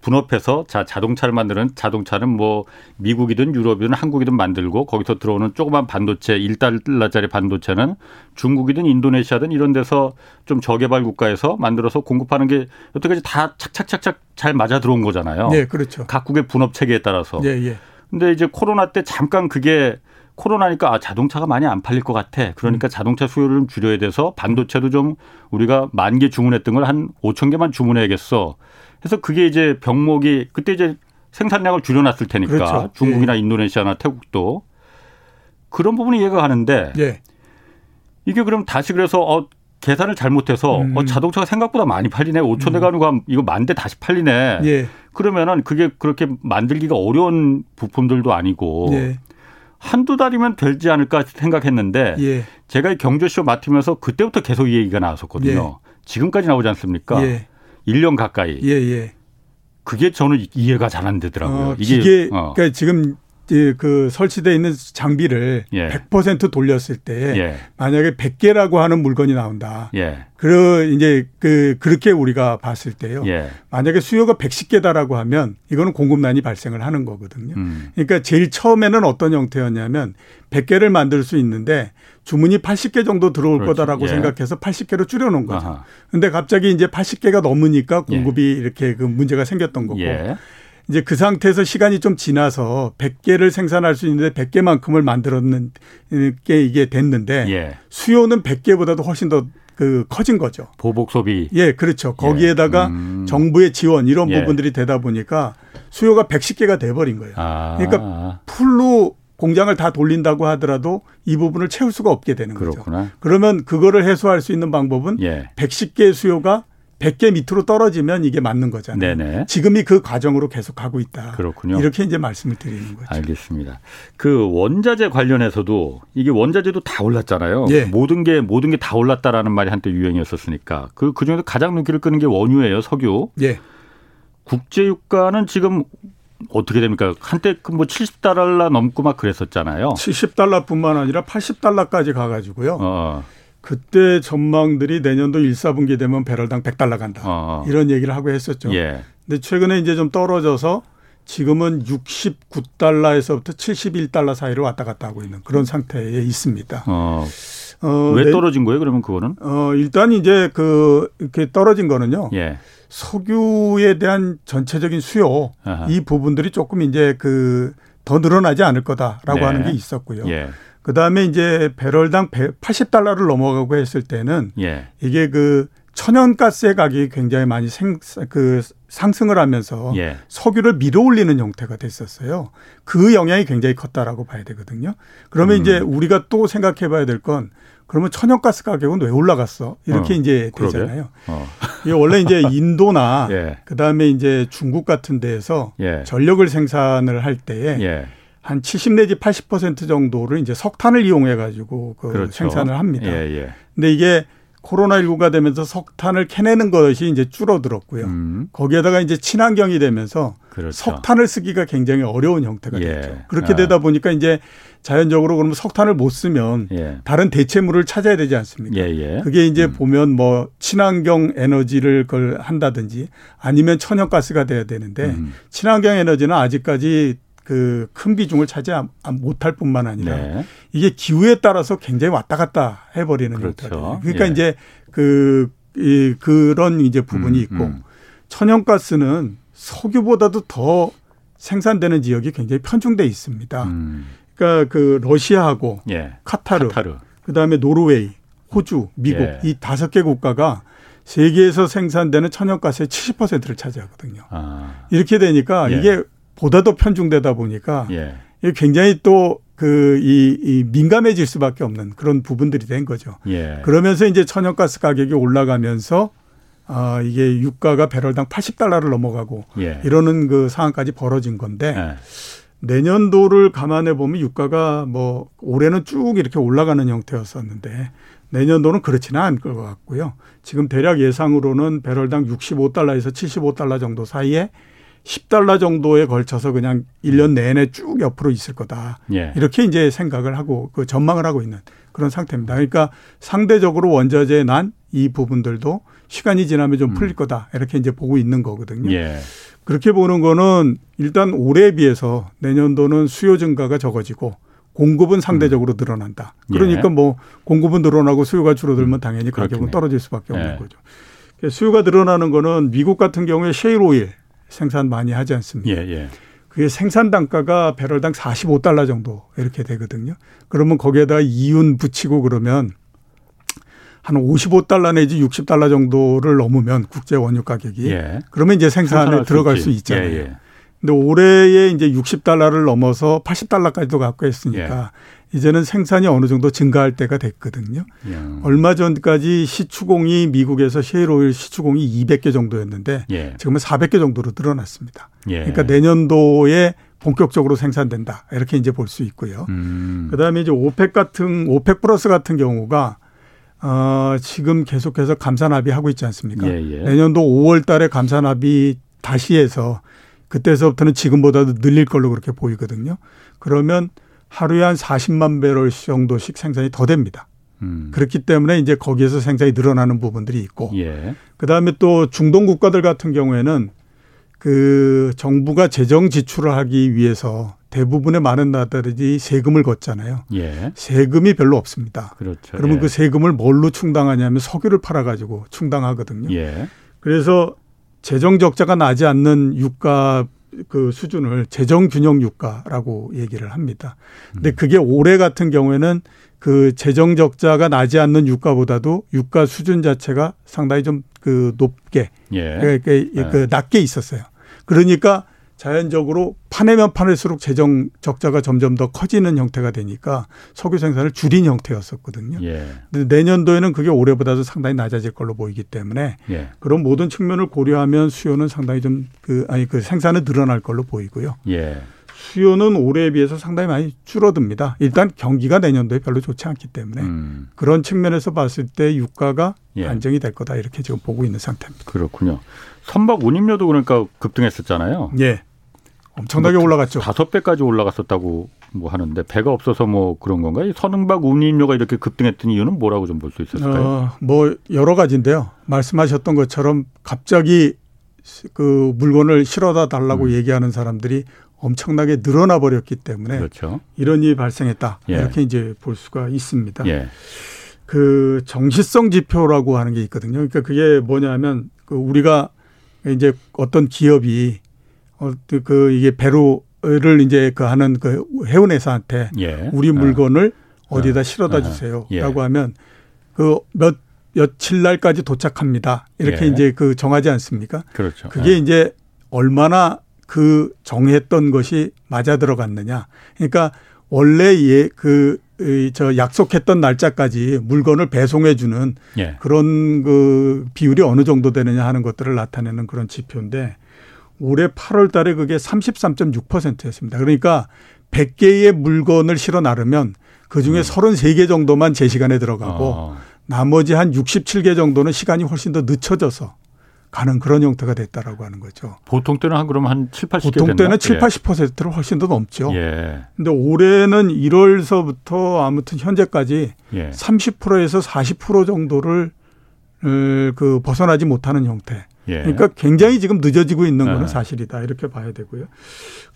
[0.00, 2.64] 분업해서 자 자동차를 만드는 자동차는 뭐
[2.96, 7.96] 미국이든 유럽이든 한국이든 만들고 거기서 들어오는 조그만 반도체 1달러짜리 반도체는
[8.34, 10.14] 중국이든 인도네시아든 이런 데서
[10.46, 12.66] 좀 저개발 국가에서 만들어서 공급하는 게
[12.96, 15.48] 여태까지 다 착착착착 잘 맞아 들어온 거잖아요.
[15.50, 16.06] 네, 그렇죠.
[16.06, 17.40] 각국의 분업 체계에 따라서.
[17.44, 17.76] 예, 예.
[18.08, 19.98] 근데 이제 코로나 때 잠깐 그게
[20.40, 22.52] 코로나니까 아, 자동차가 많이 안 팔릴 것 같아.
[22.54, 22.90] 그러니까 음.
[22.90, 25.14] 자동차 수요를 좀 줄여야 돼서 반도체도 좀
[25.50, 28.56] 우리가 만 개 주문했던 걸 한 5천 개만 주문해야겠어.
[29.00, 30.96] 그래서 그게 이제 병목이 그때 이제
[31.32, 32.90] 생산량을 줄여놨을 테니까 그렇죠.
[32.94, 33.38] 중국이나 예.
[33.38, 34.62] 인도네시아나 태국도
[35.68, 37.20] 그런 부분이 이해가 가는데 예.
[38.24, 39.48] 이게 그럼 다시 그래서 어
[39.80, 40.96] 계산을 잘못해서 음.
[40.96, 42.40] 어, 자동차가 생각보다 많이 팔리네.
[42.40, 42.80] 5천 대 음.
[42.80, 44.60] 가는 거 이거 만 대 다시 팔리네.
[44.64, 44.86] 예.
[45.12, 49.18] 그러면은 그게 그렇게 만들기가 어려운 부품들도 아니고 예.
[49.80, 52.44] 한두 달이면 되지 않을까 생각했는데 예.
[52.68, 55.80] 제가 경제쇼 맡으면서 그때부터 계속 이 얘기가 나왔었거든요.
[55.84, 55.90] 예.
[56.04, 57.20] 지금까지 나오지 않습니까?
[57.24, 57.46] 예.
[57.88, 58.60] 1년 가까이.
[58.62, 59.12] 예, 예.
[59.82, 61.68] 그게 저는 이해가 잘 안 되더라고요.
[61.70, 62.52] 어, 이게 어.
[62.54, 63.16] 그러니까 지금
[63.76, 65.88] 그 설치돼 있는 장비를 예.
[65.88, 67.56] 100% 돌렸을 때 예.
[67.76, 69.90] 만약에 100개라고 하는 물건이 나온다.
[69.94, 70.26] 예.
[70.36, 73.22] 그 이제 그 그렇게 우리가 봤을 때요.
[73.26, 73.50] 예.
[73.70, 77.54] 만약에 수요가 110개다라고 하면 이거는 공급난이 발생을 하는 거거든요.
[77.56, 77.90] 음.
[77.94, 80.14] 그러니까 제일 처음에는 어떤 형태였냐면
[80.50, 81.92] 100개를 만들 수 있는데
[82.24, 83.76] 주문이 80개 정도 들어올 그렇지.
[83.78, 84.08] 거다라고 예.
[84.08, 85.66] 생각해서 80개로 줄여 놓은 거죠.
[85.66, 85.84] 아하.
[86.10, 88.52] 근데 갑자기 이제 80개가 넘으니까 공급이 예.
[88.52, 90.00] 이렇게 그 문제가 생겼던 거고.
[90.90, 90.92] 예.
[90.92, 95.72] 이제 그 상태에서 시간이 좀 지나서 100개를 생산할 수 있는데 100개만큼을 만들었는
[96.44, 97.78] 게 이게 됐는데 예.
[97.88, 99.46] 수요는 100개보다도 훨씬 더
[99.80, 100.66] 그 커진 거죠.
[100.76, 101.48] 보복 소비.
[101.54, 102.14] 예, 그렇죠.
[102.14, 102.86] 거기에다가 예.
[102.92, 103.24] 음.
[103.26, 104.40] 정부의 지원 이런 예.
[104.40, 105.54] 부분들이 되다 보니까
[105.88, 107.32] 수요가 110개가 돼 버린 거예요.
[107.36, 107.78] 아.
[107.78, 112.98] 그러니까 풀로 공장을 다 돌린다고 하더라도 이 부분을 채울 수가 없게 되는 그렇구나.
[112.98, 113.10] 거죠.
[113.20, 115.48] 그러면 그거를 해소할 수 있는 방법은 예.
[115.56, 116.64] 110개 수요가
[117.00, 119.16] 100개 밑으로 떨어지면 이게 맞는 거잖아요.
[119.16, 119.46] 네네.
[119.46, 121.32] 지금이 그 과정으로 계속 가고 있다.
[121.32, 121.80] 그렇군요.
[121.80, 123.06] 이렇게 이제 말씀을 드리는 거죠.
[123.08, 123.80] 알겠습니다.
[124.16, 127.66] 그 원자재 관련해서도 이게 원자재도 다 올랐잖아요.
[127.70, 127.84] 예.
[127.86, 132.26] 모든 게 모든 게 다 올랐다라는 말이 한때 유행이었었으니까 그 그중에서 가장 눈길을 끄는 게
[132.26, 133.28] 원유예요, 석유.
[133.42, 133.58] 예.
[134.44, 135.84] 국제 유가는 지금
[136.48, 137.14] 어떻게 됩니까?
[137.20, 139.90] 한때 그뭐 70달러 넘고 막 그랬었잖아요.
[139.90, 142.78] 70달러뿐만 아니라 80달러까지 가가지고요.
[142.80, 143.24] 어.
[143.60, 147.22] 그때 전망들이 내년도 1, 4분기 되면 배럴당 100달러 간다.
[147.24, 147.64] 어.
[147.66, 148.72] 이런 얘기를 하고 했었죠.
[148.74, 149.02] 예.
[149.26, 150.82] 근데 최근에 이제 좀 떨어져서
[151.26, 156.84] 지금은 69달러에서부터 71달러 사이로 왔다 갔다 하고 있는 그런 상태에 있습니다.
[156.86, 157.26] 어.
[157.82, 158.78] 어, 왜 떨어진 거예요?
[158.78, 159.36] 그러면 그거는?
[159.40, 162.30] 어, 일단 이제 그 이렇게 떨어진 거는요.
[162.34, 162.58] 예.
[162.88, 165.86] 석유에 대한 전체적인 수요 아하.
[165.88, 167.72] 이 부분들이 조금 이제 그
[168.04, 169.44] 더 늘어나지 않을 거다라고 네.
[169.44, 170.28] 하는 게 있었고요.
[170.28, 170.48] 예.
[170.82, 174.88] 그 다음에 이제 배럴당 80달러를 넘어가고 했을 때는 예.
[175.00, 180.16] 이게 그 천연가스의 가격이 굉장히 많이 생, 그 상승을 하면서 예.
[180.28, 182.50] 석유를 밀어올리는 형태가 됐었어요.
[182.84, 184.94] 그 영향이 굉장히 컸다라고 봐야 되거든요.
[185.28, 185.60] 그러면 음.
[185.62, 187.50] 이제 우리가 또 생각해 봐야 될 건
[187.86, 189.76] 그러면 천연가스 가격은 왜 올라갔어?
[189.84, 191.08] 이렇게 어, 이제 되잖아요.
[191.26, 191.46] 어.
[191.82, 193.58] 이게 원래 이제 인도나 예.
[193.64, 196.04] 그다음에 이제 중국 같은 데에서 예.
[196.06, 198.06] 전력을 생산을 할 때에 예.
[198.42, 202.32] 한 70 내지 80% 정도를 이제 석탄을 이용해 가지고 그 그렇죠.
[202.32, 203.06] 생산을 합니다.
[203.06, 203.54] 예, 예.
[203.74, 204.24] 근데 이게
[204.62, 208.04] 코로나19가 되면서 석탄을 캐내는 것이 이제 줄어들었고요.
[208.04, 208.48] 음.
[208.52, 210.72] 거기에다가 이제 친환경이 되면서 그렇죠.
[210.72, 212.84] 석탄을 쓰기가 굉장히 어려운 형태가 예.
[212.86, 213.18] 됐죠.
[213.28, 213.56] 그렇게 아.
[213.56, 214.38] 되다 보니까 이제
[214.82, 216.98] 자연적으로 그러면 석탄을 못 쓰면 예.
[217.04, 218.76] 다른 대체물을 찾아야 되지 않습니까?
[218.76, 219.16] 예예.
[219.16, 219.20] 예.
[219.22, 219.72] 그게 이제 음.
[219.72, 225.32] 보면 뭐 친환경 에너지를 걸 한다든지 아니면 천연가스가 돼야 되는데 음.
[225.48, 227.18] 친환경 에너지는 아직까지
[227.50, 228.70] 그 큰 비중을 차지
[229.20, 230.46] 못할 뿐만 아니라 네.
[230.70, 233.98] 이게 기후에 따라서 굉장히 왔다 갔다 해버리는 그렇죠.
[234.02, 234.30] 그러니까 예.
[234.30, 234.54] 이제
[234.92, 237.82] 그, 이, 그런 이제 부분이 음, 있고 음.
[238.28, 240.92] 천연가스는 석유보다도 더
[241.38, 243.64] 생산되는 지역이 굉장히 편중돼 있습니다.
[243.64, 244.06] 음.
[244.36, 246.18] 그러니까 그 러시아하고 예.
[246.22, 246.98] 카타르, 카타르.
[247.24, 248.12] 그다음에 노르웨이,
[248.54, 249.40] 호주, 미국 예.
[249.42, 250.62] 이 다섯 개 국가가
[251.02, 254.22] 세계에서 생산되는 천연가스의 70%를 차지하거든요.
[254.30, 254.86] 아.
[254.90, 255.78] 이렇게 되니까 예.
[255.78, 256.02] 이게
[256.40, 258.14] 보다 더 편중되다 보니까 예.
[258.56, 263.16] 굉장히 또 그, 이, 이 민감해질 수밖에 없는 그런 부분들이 된 거죠.
[263.26, 263.60] 예.
[263.62, 266.10] 그러면서 이제 천연가스 가격이 올라가면서
[266.66, 269.82] 아, 이게 유가가 배럴당 80달러를 넘어가고 예.
[269.84, 271.96] 이러는 그 상황까지 벌어진 건데 예.
[272.60, 277.90] 내년도를 감안해 보면 유가가 뭐 올해는 쭉 이렇게 올라가는 형태였었는데
[278.30, 280.14] 내년도는 그렇지는 않을 것 같고요.
[280.42, 284.50] 지금 대략 예상으로는 배럴당 65달러에서 75달러 정도 사이에
[285.04, 288.98] 10달러 정도에 걸쳐서 그냥 1년 내내 쭉 옆으로 있을 거다.
[289.12, 289.32] 예.
[289.36, 291.58] 이렇게 이제 생각을 하고 그 전망을 하고 있는
[291.92, 292.54] 그런 상태입니다.
[292.54, 297.16] 그러니까 상대적으로 원자재에 난이 부분들도 시간이 지나면 좀 풀릴 음.
[297.16, 297.48] 거다.
[297.54, 298.90] 이렇게 이제 보고 있는 거거든요.
[298.92, 299.18] 예.
[299.64, 304.36] 그렇게 보는 거는 일단 올해에 비해서 내년도는 수요 증가가 적어지고
[304.72, 305.76] 공급은 상대적으로 음.
[305.78, 306.34] 늘어난다.
[306.50, 306.88] 그러니까 예.
[306.88, 309.00] 뭐 공급은 늘어나고 수요가 줄어들면 음.
[309.00, 309.70] 당연히 가격은 그렇겠네.
[309.70, 310.56] 떨어질 수밖에 없는 예.
[310.56, 310.78] 거죠.
[311.48, 314.10] 수요가 늘어나는 거는 미국 같은 경우에 셰일 오일
[314.50, 315.70] 생산 많이 하지 않습니까?
[315.70, 316.08] 예, 예.
[316.48, 320.14] 그게 생산 단가가 배럴당 45달러 정도 이렇게 되거든요.
[320.48, 322.70] 그러면 거기에다 이윤 붙이고 그러면
[324.02, 328.18] 한 55달러 내지 60달러 정도를 넘으면 국제 원유 가격이 예.
[328.30, 330.10] 그러면 이제 생산에 들어갈 수, 수 있잖아요.
[330.10, 330.36] 예, 예.
[330.80, 335.19] 근데 올해에 이제 60달러를 넘어서 80달러까지도 가고 했으니까 예.
[335.32, 337.84] 이제는 생산이 어느 정도 증가할 때가 됐거든요.
[338.08, 338.18] 예.
[338.42, 343.34] 얼마 전까지 시추공이 미국에서 셰일오일 시추공이 200개 정도였는데 예.
[343.38, 345.08] 지금은 400개 정도로 늘어났습니다.
[345.28, 345.38] 예.
[345.40, 349.46] 그러니까 내년도에 본격적으로 생산된다 이렇게 이제 볼 수 있고요.
[349.48, 350.08] 음.
[350.10, 352.98] 그다음에 이제 OPEC 같은 OPEC 플러스 같은 경우가
[353.62, 356.48] 어, 지금 계속해서 감산합의 하고 있지 않습니까?
[356.48, 356.82] 예, 예.
[356.82, 359.80] 내년도 5월 달에 감산합의 다시 해서
[360.28, 362.96] 그때서부터는 지금보다도 늘릴 걸로 그렇게 보이거든요.
[363.38, 363.90] 그러면
[364.30, 367.26] 하루에 한 40만 배럴 정도씩 생산이 더 됩니다.
[367.62, 367.90] 음.
[367.92, 371.14] 그렇기 때문에 이제 거기에서 생산이 늘어나는 부분들이 있고, 예.
[371.36, 373.70] 그 다음에 또 중동 국가들 같은 경우에는
[374.38, 380.24] 그 정부가 재정 지출을 하기 위해서 대부분의 많은 나라들이 세금을 걷잖아요.
[380.34, 380.72] 예.
[380.74, 382.14] 세금이 별로 없습니다.
[382.16, 382.56] 그렇죠.
[382.56, 382.80] 그러면 예.
[382.80, 386.34] 그 세금을 뭘로 충당하냐면 석유를 팔아가지고 충당하거든요.
[386.34, 386.68] 예.
[387.00, 387.54] 그래서
[388.00, 390.26] 재정 적자가 나지 않는 유가
[390.68, 393.96] 그 수준을 재정 균형 유가라고 얘기를 합니다.
[394.32, 394.54] 근데 음.
[394.56, 396.00] 그게 올해 같은 경우에는
[396.38, 402.58] 그 재정 적자가 나지 않는 유가보다도 유가 수준 자체가 상당히 좀 그 높게 예.
[402.60, 403.46] 그, 그, 그 예.
[403.48, 404.22] 낮게 있었어요.
[404.64, 405.24] 그러니까
[405.60, 412.38] 자연적으로 파내면 파낼수록 재정 적자가 점점 더 커지는 형태가 되니까 석유 생산을 줄인 형태였었거든요.
[412.42, 412.66] 예.
[412.90, 416.48] 근데 내년도에는 그게 올해보다도 상당히 낮아질 걸로 보이기 때문에 예.
[416.60, 421.36] 그런 모든 측면을 고려하면 수요는 상당히 좀 그 아니 그 생산은 늘어날 걸로 보이고요.
[421.48, 421.82] 예.
[422.14, 424.76] 수요는 올해에 비해서 상당히 많이 줄어듭니다.
[424.78, 427.48] 일단 경기가 내년도에 별로 좋지 않기 때문에 음.
[427.54, 429.86] 그런 측면에서 봤을 때 유가가 예.
[429.86, 431.84] 안정이 될 거다 이렇게 지금 보고 있는 상태입니다.
[431.84, 432.40] 그렇군요.
[432.82, 435.12] 선박 운임료도 그러니까 급등했었잖아요.
[435.20, 435.42] 예.
[436.16, 437.00] 엄청나게 뭐 올라갔죠.
[437.00, 440.72] 다섯 배까지 올라갔었다고 뭐 하는데 배가 없어서 뭐 그런 건가요?
[440.76, 443.82] 선흥박 운임료가 이렇게 급등했던 이유는 뭐라고 좀 볼 수 있었을까요?
[443.82, 445.50] 어, 뭐 여러 가지인데요.
[445.66, 447.74] 말씀하셨던 것처럼 갑자기
[448.52, 450.30] 그 물건을 실어다 달라고 음.
[450.32, 451.24] 얘기하는 사람들이
[451.58, 453.80] 엄청나게 늘어나 버렸기 때문에 그렇죠.
[453.96, 455.14] 이런 일이 발생했다 예.
[455.14, 456.86] 이렇게 이제 볼 수가 있습니다.
[456.86, 457.08] 예.
[457.86, 460.34] 그 정시성 지표라고 하는 게 있거든요.
[460.34, 462.50] 그러니까 그게 뭐냐면 그 우리가
[463.06, 464.60] 이제 어떤 기업이
[465.20, 469.70] 어, 그, 그 이게 배로를 이제 그 하는 그 해운회사한테 예.
[469.72, 470.52] 우리 물건을
[470.88, 470.98] 어.
[470.98, 471.62] 어디다 실어다 어.
[471.62, 472.22] 주세요라고 예.
[472.22, 472.74] 하면
[473.34, 473.96] 그몇
[474.32, 476.06] 며칠 날까지 도착합니다.
[476.18, 476.48] 이렇게 예.
[476.48, 477.84] 이제 그 정하지 않습니까?
[477.92, 478.28] 그렇죠.
[478.28, 478.56] 그게 예.
[478.56, 478.94] 이제
[479.30, 483.06] 얼마나 그 정했던 것이 맞아 들어갔느냐.
[483.36, 483.72] 그러니까
[484.08, 485.38] 원래 예 그
[485.92, 489.36] 저 약속했던 날짜까지 물건을 배송해 주는 예.
[489.40, 493.76] 그런 그 비율이 어느 정도 되느냐 하는 것들을 나타내는 그런 지표인데
[494.40, 497.18] 올해 8월 달에 그게 33.6%였습니다.
[497.18, 497.68] 그러니까
[498.10, 500.14] 100개의 물건을 실어 나르면
[500.48, 500.82] 그 중에 음.
[500.82, 503.16] 33개 정도만 제 시간에 들어가고 어.
[503.46, 506.56] 나머지 한 67개 정도는 시간이 훨씬 더 늦춰져서
[507.10, 508.96] 가는 그런 형태가 됐다라고 하는 거죠.
[509.04, 512.70] 보통 때는 한 그럼 한 7, 80개 보통 때는 7, 80%를 훨씬 더 넘죠.
[512.74, 513.22] 예.
[513.36, 517.10] 근데 올해는 1월서부터 아무튼 현재까지 예.
[517.10, 519.32] 30%에서 40% 정도를
[520.00, 522.06] 그 벗어나지 못하는 형태.
[522.30, 522.38] 예.
[522.38, 524.26] 그러니까 굉장히 지금 늦어지고 있는 거는 예.
[524.26, 524.82] 사실이다.
[524.82, 525.66] 이렇게 봐야 되고요.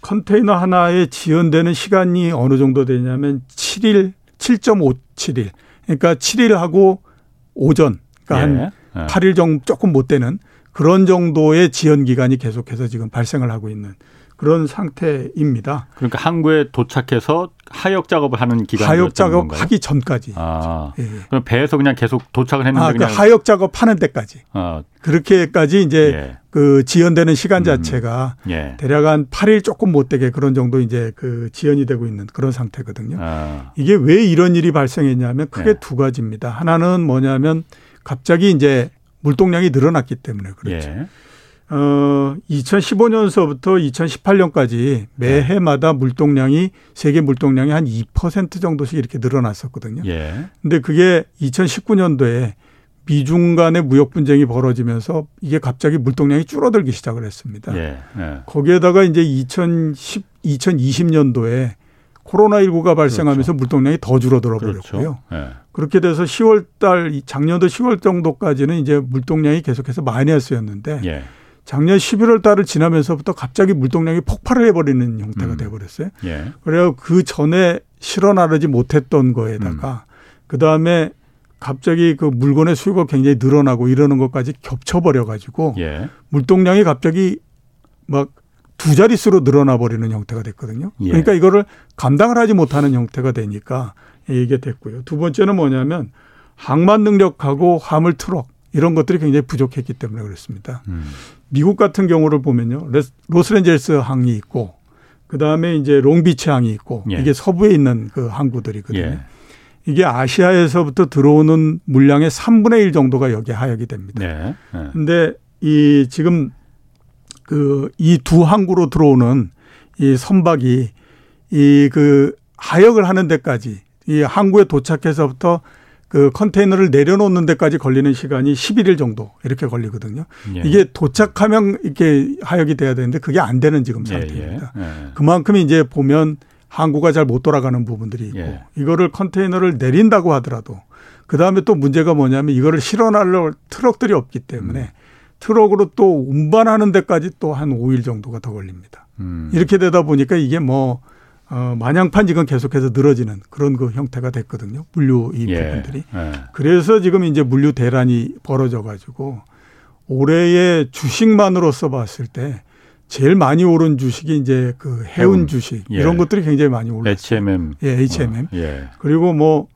[0.00, 5.50] 컨테이너 하나에 지연되는 시간이 어느 정도 되냐면 7일, 7.57일.
[5.85, 6.98] 그러니까 7일하고
[7.54, 7.98] 오전.
[8.24, 9.35] 그러니까 한 8일 예.
[9.35, 10.38] 정도 조금 못 되는
[10.72, 13.94] 그런 정도의 지연 기간이 계속해서 지금 발생을 하고 있는
[14.37, 15.87] 그런 상태입니다.
[15.94, 20.33] 그러니까 항구에 도착해서 하역 작업을 하는 기간 하역 작업 하기 전까지.
[20.37, 21.09] 아, 예.
[21.29, 24.42] 그럼 배에서 그냥 계속 도착을 했는데 아, 그 그냥 하역 작업 하는 데까지.
[24.53, 24.83] 아.
[25.03, 26.38] 그렇게까지 이제 예.
[26.51, 27.64] 그 지연되는 시간 음.
[27.64, 28.51] 자체가 음.
[28.51, 28.75] 예.
[28.79, 33.18] 대략 한 8일 조금 못 되게 그런 정도 이제 그 지연이 되고 있는 그런 상태거든요.
[33.20, 33.73] 아.
[33.77, 35.75] 이게 왜 이런 일이 발생했냐면 크게 예.
[35.81, 36.51] 두 가지입니다.
[36.51, 37.64] 하나는 뭐냐면
[38.03, 40.90] 갑자기 이제 물동량이 늘어났기 때문에 그렇죠.
[41.70, 41.74] 예.
[41.74, 50.03] 어, 2015년서부터 2018년까지 매해마다 물동량이 세계 물동량이 한 2% 정도씩 이렇게 늘어났었거든요.
[50.07, 50.46] 예.
[50.62, 52.53] 근데 그게 2019년도에
[53.07, 57.77] 미중 간의 무역 분쟁이 벌어지면서 이게 갑자기 물동량이 줄어들기 시작을 했습니다.
[57.77, 57.98] 예.
[58.18, 58.40] 예.
[58.46, 61.74] 거기에다가 이제 2010 2020년도에
[62.24, 63.55] 코로나19가 발생하면서 그렇죠.
[63.55, 64.83] 물동량이 더 줄어들어 버렸고요.
[64.83, 65.18] 그렇죠.
[65.31, 65.48] 네.
[65.72, 71.24] 그렇게 돼서 10월 달 작년도 10월 정도까지는 이제 물동량이 계속해서 마이너스였는데 예.
[71.64, 75.57] 작년 11월 달을 지나면서부터 갑자기 물동량이 폭발을 해버리는 형태가 음.
[75.57, 76.11] 돼버렸어요.
[76.24, 76.53] 예.
[76.62, 80.12] 그래서 그 전에 실어 나르지 못했던 거에다가 음.
[80.46, 81.11] 그 다음에
[81.59, 86.11] 갑자기 그 물건의 수요가 굉장히 늘어나고 이러는 것까지 겹쳐버려 가지고 예.
[86.29, 87.38] 물동량이 갑자기
[88.07, 88.29] 막
[88.77, 90.92] 두 자릿수로 늘어나 버리는 형태가 됐거든요.
[91.00, 91.09] 예.
[91.09, 91.64] 그러니까 이거를
[91.96, 93.94] 감당을 하지 못하는 형태가 되니까
[94.29, 95.03] 이게 됐고요.
[95.05, 96.11] 두 번째는 뭐냐면
[96.57, 100.83] 항만 능력하고 화물 트럭 이런 것들이 굉장히 부족했기 때문에 그렇습니다.
[100.88, 101.05] 음.
[101.55, 102.90] 미국 같은 경우를 보면요.
[103.29, 104.75] 로스앤젤스 항이 있고
[105.29, 107.21] 그다음에 이제 롱비치 항이 있고 예.
[107.21, 109.01] 이게 서부에 있는 그 항구들이거든요.
[109.01, 109.21] 예.
[109.87, 114.19] 이게 아시아에서부터 들어오는 물량의 3분의 1 정도가 여기에 하역이 됩니다.
[114.27, 114.55] 네.
[114.73, 114.88] 네.
[114.93, 116.51] 근데 이 지금
[117.45, 119.51] 그 이 두 항구로 들어오는
[119.99, 120.88] 이 선박이
[121.53, 125.61] 이 그 하역을 하는 데까지 이 항구에 도착해서부터
[126.14, 130.27] 그 컨테이너를 내려놓는 데까지 걸리는 시간이 11일 정도 이렇게 걸리거든요.
[130.55, 130.62] 예.
[130.64, 134.72] 이게 도착하면 이렇게 하역이 돼야 되는데 그게 안 되는 지금 예, 상태입니다.
[134.77, 134.87] 예, 예.
[135.14, 136.37] 그만큼 이제 보면
[136.68, 138.61] 항구가 잘 못 돌아가는 부분들이 있고 예.
[138.77, 140.81] 이거를 컨테이너를 내린다고 하더라도
[141.27, 144.87] 그 다음에 또 문제가 뭐냐면 이거를 실어날려 트럭들이 없기 때문에 음.
[145.40, 149.09] 트럭으로 또 운반하는 데까지 또 한 5일 정도가 더 걸립니다.
[149.18, 149.50] 음.
[149.53, 151.00] 이렇게 되다 보니까 이게 뭐
[151.50, 154.87] 어, 마냥판 지금 계속해서 늘어지는 그런 그 형태가 됐거든요.
[154.92, 155.68] 물류 이 예.
[155.68, 156.04] 부분들이.
[156.14, 156.33] 예.
[156.52, 159.42] 그래서 지금 이제 물류 대란이 벌어져 가지고
[160.07, 162.62] 올해의 주식만으로서 봤을 때
[163.09, 165.46] 제일 많이 오른 주식이 이제 그 해운, 해운.
[165.46, 165.96] 주식 예.
[165.96, 167.38] 이런 것들이 굉장히 많이 올랐어요.
[167.38, 167.74] HMM.
[167.83, 168.44] 예, HMM.
[168.46, 168.88] 어, 예.
[168.98, 169.68] 그리고 뭐,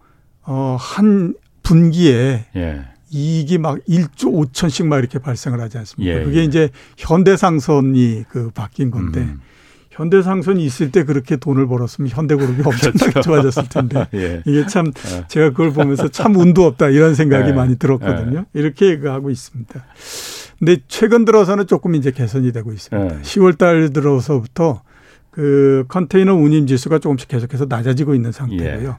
[0.43, 2.85] 어, 한 분기에 예.
[3.11, 6.15] 이익이 막 1조 5천씩 막 이렇게 발생을 하지 않습니까?
[6.15, 9.41] 예, 그게 이제 현대상선이 그 바뀐 건데 음.
[9.99, 13.21] 현대상선이 있을 때 그렇게 돈을 벌었으면 현대그룹이 엄청나게 그렇죠.
[13.29, 14.43] 좋아졌을 텐데 예.
[14.47, 15.25] 이게 참 예.
[15.27, 17.53] 제가 그걸 보면서 참 운도 없다 이런 생각이 예.
[17.53, 18.45] 많이 들었거든요.
[18.55, 18.59] 예.
[18.59, 19.85] 이렇게 하고 있습니다.
[20.61, 23.23] 근데 최근 들어서는 조금 이제 개선이 되고 있습니다.
[23.23, 23.57] 10월 예.
[23.57, 24.83] 달 들어서부터
[25.33, 28.99] 그 컨테이너 운임 지수가 조금씩 계속해서 낮아지고 있는 상태고요.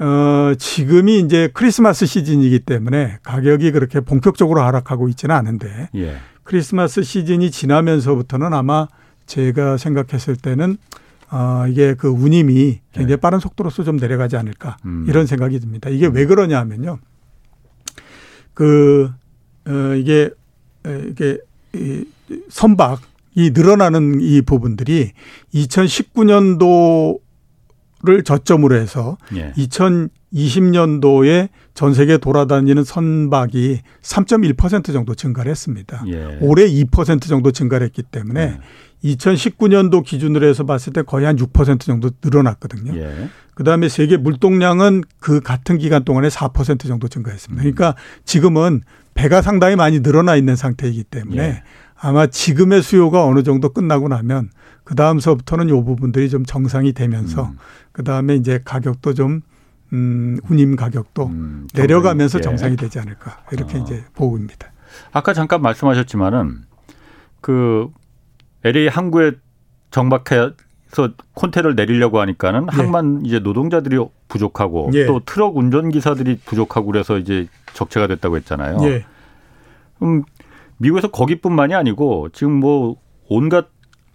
[0.00, 0.04] 예.
[0.04, 5.90] 어, 지금이 이제 크리스마스 시즌이기 때문에 가격이 그렇게 본격적으로 하락하고 있지는 않은데
[6.44, 8.86] 크리스마스 시즌이 지나면서부터는 아마
[9.30, 10.76] 제가 생각했을 때는
[11.28, 13.20] 아, 이게 그 운임이 굉장히 네.
[13.20, 15.06] 빠른 속도로서 좀 내려가지 않을까 음.
[15.08, 15.88] 이런 생각이 듭니다.
[15.88, 16.14] 이게 음.
[16.14, 16.98] 왜 그러냐 하면요.
[18.52, 19.08] 그,
[19.66, 20.30] 어, 이게,
[21.08, 21.38] 이게,
[21.72, 22.04] 이
[22.48, 23.00] 선박
[23.36, 25.12] 이 늘어나는 이 부분들이
[25.54, 27.20] 2019년도를
[28.24, 29.52] 저점으로 해서 예.
[29.52, 36.02] 2020년도에 전 세계 돌아다니는 선박이 3.1% 정도 증가를 했습니다.
[36.08, 36.38] 예.
[36.40, 38.58] 올해 2% 정도 증가를 했기 때문에 예.
[39.04, 42.96] 2019년도 기준으로 해서 봤을 때 거의 한 6% 정도 늘어났거든요.
[42.96, 43.28] 예.
[43.54, 47.62] 그다음에 세계 물동량은 그 같은 기간 동안에 4% 정도 증가했습니다.
[47.62, 48.82] 그러니까 지금은
[49.14, 51.62] 배가 상당히 많이 늘어나 있는 상태이기 때문에 예.
[52.00, 54.50] 아마 지금의 수요가 어느 정도 끝나고 나면
[54.84, 57.58] 그 다음서부터는 요 부분들이 좀 정상이 되면서 음.
[57.92, 59.42] 그 다음에 이제 가격도 좀
[59.92, 62.42] 음, 운임 가격도 음, 내려가면서 예.
[62.42, 63.82] 정상이 되지 않을까 이렇게 어.
[63.82, 64.72] 이제 보고입니다.
[65.12, 66.62] 아까 잠깐 말씀하셨지만은
[67.40, 67.88] 그
[68.64, 69.32] LA 항구에
[69.90, 70.54] 정박해서
[71.34, 72.76] 콘테를 내리려고 하니까는 네.
[72.76, 73.98] 항만 이제 노동자들이
[74.28, 75.06] 부족하고 예.
[75.06, 78.78] 또 트럭 운전기사들이 부족하고 그래서 이제 적체가 됐다고 했잖아요.
[78.82, 79.04] 예.
[80.02, 80.22] 음,
[80.78, 82.96] 미국에서 거기뿐만이 아니고 지금 뭐
[83.28, 83.68] 온갖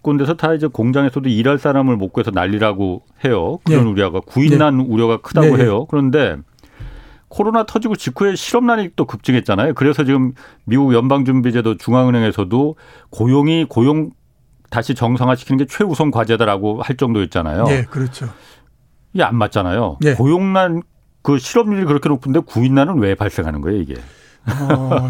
[0.06, 3.58] 곳에서 다 이제 공장에서도 일할 사람을 못 구해서 난리라고 해요.
[3.64, 3.90] 그런 예.
[3.90, 4.84] 우려가 구인난 예.
[4.84, 5.64] 우려가 크다고 네.
[5.64, 5.86] 해요.
[5.90, 6.36] 그런데
[7.28, 9.74] 코로나 터지고 직후에 실업난이 또 급증했잖아요.
[9.74, 10.32] 그래서 지금
[10.64, 12.76] 미국 연방준비제도 중앙은행에서도
[13.10, 14.10] 고용이 고용
[14.70, 17.64] 다시 정상화시키는 게 최우선 과제다라고 할 정도였잖아요.
[17.64, 18.28] 네, 그렇죠.
[19.12, 19.98] 이게 안 맞잖아요.
[20.00, 20.14] 네.
[20.14, 20.82] 고용난
[21.22, 23.94] 그 실업률이 그렇게 높은데 구인난은 왜 발생하는 거예요, 이게?
[24.46, 25.08] 어,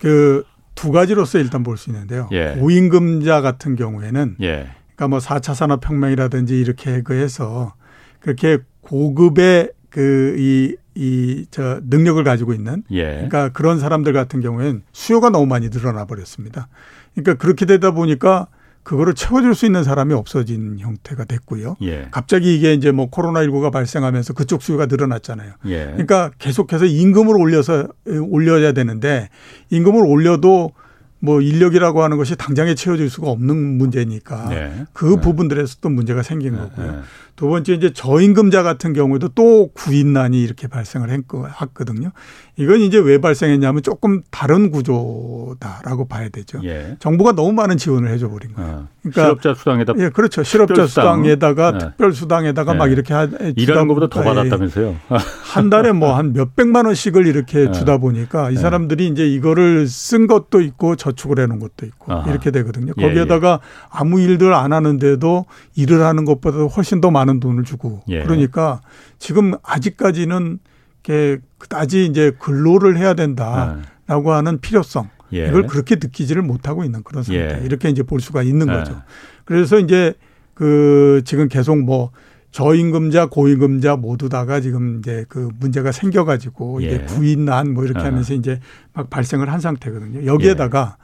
[0.00, 0.44] 그
[0.78, 2.28] 두 가지로서 일단 볼 수 있는데요.
[2.32, 2.54] 예.
[2.58, 4.68] 고임금자 같은 경우에는 예.
[4.94, 7.74] 그러니까 뭐 4차 산업 혁명이라든지 이렇게 그 해서
[8.20, 13.04] 그렇게 고급의 그 이 이 저 능력을 가지고 있는 예.
[13.04, 16.66] 그러니까 그런 사람들 같은 경우에는 수요가 너무 많이 늘어나 버렸습니다.
[17.14, 18.48] 그러니까 그렇게 되다 보니까
[18.82, 21.76] 그거를 채워줄 수 있는 사람이 없어진 형태가 됐고요.
[21.82, 22.08] 예.
[22.10, 25.52] 갑자기 이게 이제 뭐 코로나19가 발생하면서 그쪽 수요가 늘어났잖아요.
[25.66, 25.84] 예.
[25.86, 29.28] 그러니까 계속해서 임금을 올려서 올려야 되는데
[29.70, 30.72] 임금을 올려도
[31.20, 34.86] 뭐 인력이라고 하는 것이 당장에 채워질 수가 없는 문제니까 네.
[34.92, 35.20] 그 네.
[35.20, 36.58] 부분들에서 또 문제가 생긴 네.
[36.58, 37.02] 거고요.
[37.38, 37.40] 네.
[37.40, 42.10] 두 번째 이제 저임금자 같은 경우에도 또 구인난이 이렇게 발생을 했거든요.
[42.56, 46.60] 이건 이제 왜 발생했냐면 조금 다른 구조다라고 봐야 되죠.
[46.64, 46.96] 예.
[46.98, 48.70] 정부가 너무 많은 지원을 해줘 버린 거예요.
[48.70, 48.88] 어.
[49.02, 50.42] 그러니까 실업자 수당에다 예, 그렇죠.
[50.42, 51.78] 실업자 수당에다가 네.
[51.78, 52.78] 특별 수당 에다가 네.
[52.78, 54.96] 막 이렇게 하, 일하는 것보다 더 받았다면서요.
[55.08, 57.72] 한 달에 뭐 한 몇백만 원씩을 이렇게 네.
[57.72, 58.60] 주다 보니까 이 네.
[58.60, 62.28] 사람들이 이제 이거를 쓴 것도 있고 저축을 해 놓은 것도 있고 아하.
[62.28, 62.92] 이렇게 되거든요.
[62.98, 63.66] 예, 거기에다가 예.
[63.90, 65.46] 아무 일들 안 하는데도
[65.76, 68.22] 일을 하는 것보다 훨씬 더 많은 돈을 주고 예.
[68.22, 68.80] 그러니까
[69.18, 70.58] 지금 아직까지는
[71.58, 75.48] 그다지 이제 근로를 해야 된다라고 하는 필요성 예.
[75.48, 77.64] 이걸 그렇게 느끼지를 못하고 있는 그런 상태 예.
[77.64, 78.72] 이렇게 이제 볼 수가 있는 예.
[78.72, 79.00] 거죠.
[79.44, 80.14] 그래서 이제
[80.54, 82.10] 그 지금 계속 뭐
[82.50, 86.98] 저임금자 고임금자 모두 다가 지금 이제 그 문제가 생겨가지고 이게 예.
[87.00, 88.04] 구인난 뭐 이렇게 어.
[88.04, 88.60] 하면서 이제
[88.92, 90.26] 막 발생을 한 상태거든요.
[90.26, 90.96] 여기에다가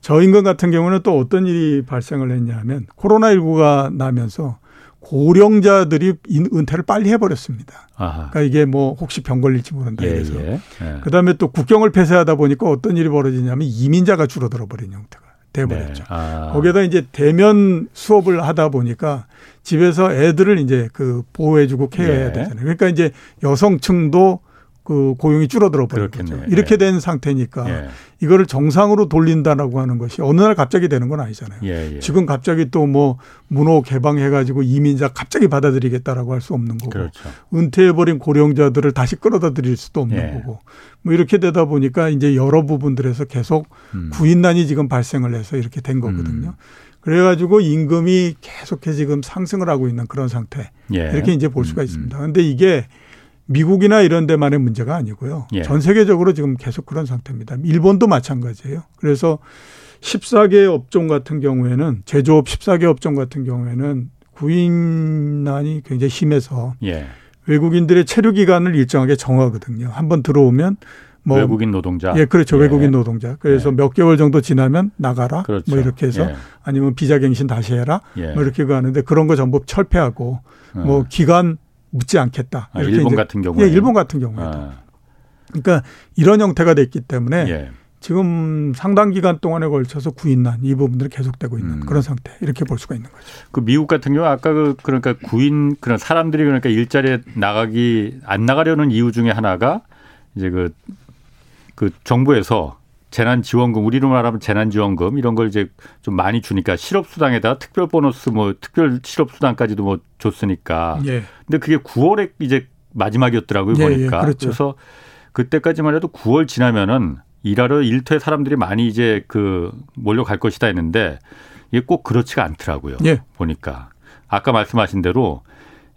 [0.00, 4.58] 저임금 같은 경우는 또 어떤 일이 발생을 했냐면 코로나19가 나면서
[5.00, 6.14] 고령자들이
[6.54, 7.88] 은퇴를 빨리 해버렸습니다.
[7.96, 8.30] 아하.
[8.30, 10.34] 그러니까 이게 뭐 혹시 병 걸릴지 모른다 예, 이래서.
[10.40, 11.00] 예, 예.
[11.02, 16.04] 그다음에 또 국경을 폐쇄하다 보니까 어떤 일이 벌어지냐면 이민자가 줄어들어 버린 형태가 돼버렸죠.
[16.04, 16.08] 네.
[16.08, 16.50] 아.
[16.52, 19.26] 거기에다 이제 대면 수업을 하다 보니까
[19.62, 22.32] 집에서 애들을 이제 그 보호해주고 케어해야 예.
[22.32, 22.60] 되잖아요.
[22.60, 23.10] 그러니까 이제
[23.42, 24.40] 여성층도
[24.90, 26.42] 그 고용이 줄어들어 버린 거죠.
[26.48, 26.76] 이렇게 예.
[26.76, 27.88] 된 상태니까 예.
[28.18, 31.60] 이거를 정상으로 돌린다라고 하는 것이 어느 날 갑자기 되는 건 아니잖아요.
[31.62, 31.98] 예, 예.
[32.00, 37.28] 지금 갑자기 또 뭐 문호 개방해 가지고 이민자 갑자기 받아들이겠다라고 할 수 없는 거고 그렇죠.
[37.54, 40.32] 은퇴해 버린 고령자들을 다시 끌어다 드릴 수도 없는 예.
[40.32, 40.58] 거고
[41.02, 44.10] 뭐 이렇게 되다 보니까 이제 여러 부분들에서 계속 음.
[44.12, 46.48] 구인난이 지금 발생을 해서 이렇게 된 거거든요.
[46.48, 46.52] 음.
[47.00, 51.10] 그래가지고 임금이 계속해 지금 상승을 하고 있는 그런 상태 예.
[51.14, 51.86] 이렇게 이제 볼 수가 음, 음.
[51.86, 52.16] 있습니다.
[52.18, 52.86] 그런데 이게
[53.50, 55.48] 미국이나 이런 데만의 문제가 아니고요.
[55.54, 55.62] 예.
[55.62, 57.56] 전 세계적으로 지금 계속 그런 상태입니다.
[57.64, 58.82] 일본도 마찬가지예요.
[58.96, 59.38] 그래서
[60.00, 67.06] 14개 업종 같은 경우에는 제조업 14개 업종 같은 경우에는 구인난이 굉장히 심해서 예.
[67.46, 69.88] 외국인들의 체류 기간을 일정하게 정하거든요.
[69.88, 70.76] 한번 들어오면
[71.24, 72.14] 뭐 외국인 노동자.
[72.16, 72.56] 예, 그렇죠.
[72.56, 72.62] 예.
[72.62, 73.36] 외국인 노동자.
[73.40, 73.74] 그래서 예.
[73.74, 75.42] 몇 개월 정도 지나면 나가라.
[75.42, 75.64] 그렇죠.
[75.68, 76.34] 뭐 이렇게 해서 예.
[76.62, 78.00] 아니면 비자 갱신 다시 해라.
[78.16, 78.32] 예.
[78.32, 80.38] 뭐 이렇게 가는데 그런 거 전부 철폐하고
[80.74, 81.06] 뭐 어.
[81.08, 81.58] 기간
[81.90, 82.70] 묻지 않겠다.
[82.72, 83.64] 아, 일본 같은 경우에.
[83.64, 84.58] 예, 일본 같은 경우에도.
[84.58, 84.72] 아.
[85.48, 85.82] 그러니까
[86.16, 87.70] 이런 형태가 됐기 때문에 예.
[88.00, 91.80] 지금 상당 기간 동안에 걸쳐서 구인난 이 부분들이 계속되고 있는 음.
[91.80, 93.24] 그런 상태 이렇게 볼 수가 있는 거죠.
[93.52, 98.90] 그 미국 같은 경우 아까 그 그러니까 구인 그런 사람들이 그러니까 일자리에 나가기 안 나가려는
[98.90, 99.82] 이유 중에 하나가
[100.34, 100.72] 이제 그그
[101.74, 102.79] 그 정부에서
[103.10, 105.68] 재난지원금 우리로 말하면 재난지원금 이런 걸 이제
[106.02, 111.00] 좀 많이 주니까 실업수당에다 특별 보너스 뭐 특별 실업수당까지도 뭐 줬으니까.
[111.06, 111.22] 예.
[111.46, 114.16] 근데 그게 9월에 이제 마지막이었더라고요 예, 예 보니까.
[114.18, 114.46] 예, 그렇죠.
[114.46, 114.74] 그래서
[115.32, 121.18] 그때까지만 해도 9월 지나면은 일하러 일터에 사람들이 많이 이제 그 몰려갈 것이다 했는데
[121.72, 122.98] 이게 꼭 그렇지가 않더라고요.
[123.04, 123.22] 예.
[123.34, 123.90] 보니까
[124.28, 125.42] 아까 말씀하신 대로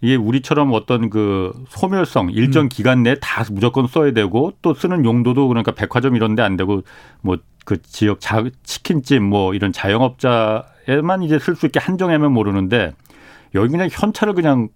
[0.04, 2.68] 이게 우리처럼 어떤 그 소멸성 일정 음.
[2.68, 6.82] 기간 내에 다 무조건 써야 되고 또 쓰는 용도도 그러니까 백화점 이런 데 안 되고
[7.22, 12.92] 뭐 그 지역 자, 치킨집 뭐 이런 자영업자에만 이제 쓸 수 있게 한정하면 모르는데
[13.54, 14.68] 여기 그냥 현찰을 그냥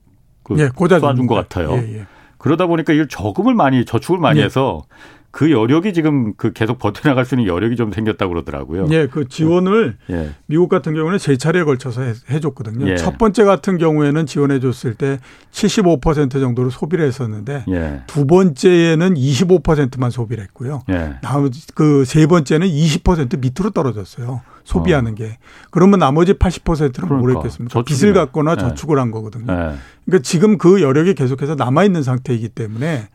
[0.42, 1.72] 그 예, 쏴준 것 같아요.
[1.72, 2.06] 예, 예.
[2.38, 4.44] 그러다 보니까 이 저금을 많이 저축을 많이 예.
[4.44, 4.84] 해서
[5.30, 8.88] 그 여력이 지금 그 계속 버텨나갈 수 있는 여력이 좀 생겼다고 그러더라고요.
[8.90, 10.30] 예, 그 지원을 예.
[10.46, 12.96] 미국 같은 경우는 세 차례에 걸쳐서 해, 줬거든요 예.
[12.96, 15.18] 첫 번째 같은 경우에는 지원해 줬을 때
[15.52, 18.02] 75% 정도로 소비를 했었는데 예.
[18.06, 20.82] 두 번째에는 25%만 소비를 했고요.
[20.90, 21.16] 예.
[21.22, 24.40] 나머지 그 세 번째는 20% 밑으로 떨어졌어요.
[24.64, 25.14] 소비하는 어.
[25.14, 25.38] 게.
[25.70, 27.14] 그러면 나머지 80%는 그러니까.
[27.16, 27.82] 뭘 했겠습니까?
[27.82, 28.56] 빚을 갖거나 예.
[28.56, 29.44] 저축을 한 거거든요.
[29.52, 29.74] 예.
[30.06, 33.08] 그러니까 지금 그 여력이 계속해서 남아 있는 상태이기 때문에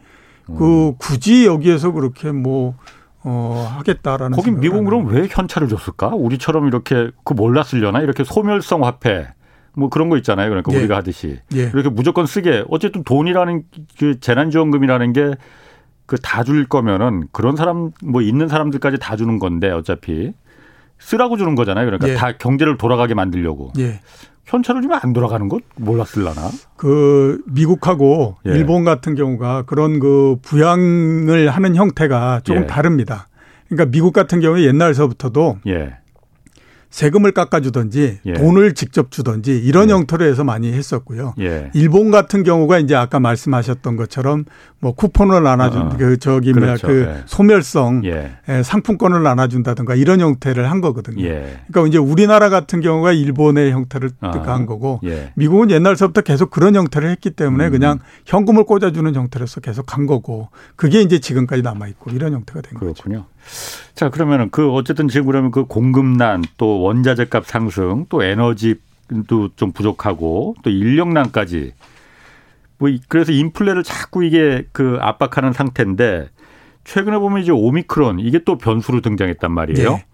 [0.46, 0.96] 그 음.
[0.98, 2.76] 굳이 여기에서 그렇게 뭐
[3.24, 4.36] 어, 하겠다라는.
[4.36, 6.08] 거기 미국은 그럼 왜 현찰을 줬을까?
[6.10, 8.02] 우리처럼 이렇게 그 몰랐으려나?
[8.02, 9.28] 이렇게 소멸성 화폐
[9.76, 10.50] 뭐 그런 거 있잖아요.
[10.50, 10.78] 그러니까 예.
[10.78, 11.40] 우리가 하듯이.
[11.56, 11.62] 예.
[11.74, 12.66] 이렇게 무조건 쓰게.
[12.70, 13.64] 어쨌든 돈이라는
[13.98, 15.34] 그 재난지원금이라는 게
[16.06, 20.34] 그 다 줄 거면은 그런 사람 뭐 있는 사람들까지 다 주는 건데 어차피
[21.00, 21.86] 쓰라고 주는 거잖아요.
[21.86, 22.14] 그러니까 예.
[22.16, 23.72] 다 경제를 돌아가게 만들려고.
[24.46, 24.52] 예.
[24.52, 26.50] 현찰을 주면 안 돌아가는 것 몰랐을라나?
[26.76, 28.52] 그 미국하고 예.
[28.52, 32.68] 일본 같은 경우가 그런 그 부양을 하는 형태가 조금 예.
[32.68, 33.28] 다릅니다.
[33.68, 35.98] 그러니까 미국 같은 경우에 옛날서부터도 예.
[36.94, 38.34] 세금을 깎아주든지 예.
[38.34, 39.94] 돈을 직접 주든지 이런 예.
[39.94, 41.34] 형태로 해서 많이 했었고요.
[41.40, 41.72] 예.
[41.74, 44.46] 일본 같은 경우가 이제 아까 말씀하셨던 것처럼
[44.80, 45.90] 뭐 쿠폰을 나눠준 어.
[45.98, 46.86] 그 저기 그렇죠.
[46.86, 47.24] 뭐야 그 예.
[47.26, 48.34] 소멸성 예.
[48.48, 48.62] 예.
[48.62, 51.24] 상품권을 나눠준다든가 이런 형태를 한 거거든요.
[51.24, 54.28] 그러니까 이제 우리나라 같은 경우가 일본의 형태를 어.
[54.30, 55.02] 한 거고
[55.34, 57.72] 미국은 옛날서부터 계속 그런 형태를 했기 때문에 음.
[57.72, 62.74] 그냥 현금을 꽂아주는 형태로서 계속 간 거고 그게 이제 지금까지 남아 있고 이런 형태가 된
[62.76, 63.22] 그렇군요.
[63.22, 63.33] 거죠.
[63.96, 69.72] 자, 그러면은 그 어쨌든 지금 그러면 그 공급난 또 원자재 값 상승 또 에너지도 좀
[69.72, 71.74] 부족하고 또 인력난까지
[72.78, 76.30] 뭐 그래서 인플레를 자꾸 이게 그 압박하는 상태인데
[76.84, 79.92] 최근에 보면 이제 오미크론 이게 또 변수로 등장했단 말이에요.
[79.92, 80.06] 네.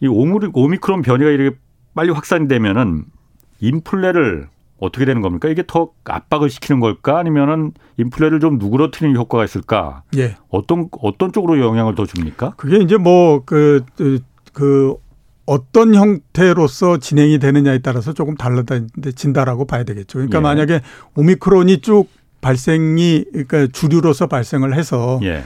[0.00, 1.56] 이 오미크론 변이가 이렇게
[1.94, 3.04] 빨리 확산되면은
[3.60, 5.48] 인플레를 어떻게 되는 겁니까?
[5.48, 7.18] 이게 더 압박을 시키는 걸까?
[7.18, 10.02] 아니면은 인플레를 좀 누그러뜨리는 효과가 있을까?
[10.16, 10.36] 예.
[10.48, 12.54] 어떤 어떤 쪽으로 영향을 더 줍니까?
[12.56, 14.18] 그게 이제 뭐그그 그,
[14.52, 14.94] 그
[15.46, 20.18] 어떤 형태로서 진행이 되느냐에 따라서 조금 달라진다라고 봐야 되겠죠.
[20.18, 20.42] 그러니까 예.
[20.42, 20.80] 만약에
[21.14, 22.08] 오미크론이 쭉
[22.40, 25.42] 발생이 그러니까 주류로서 발생을 해서 예.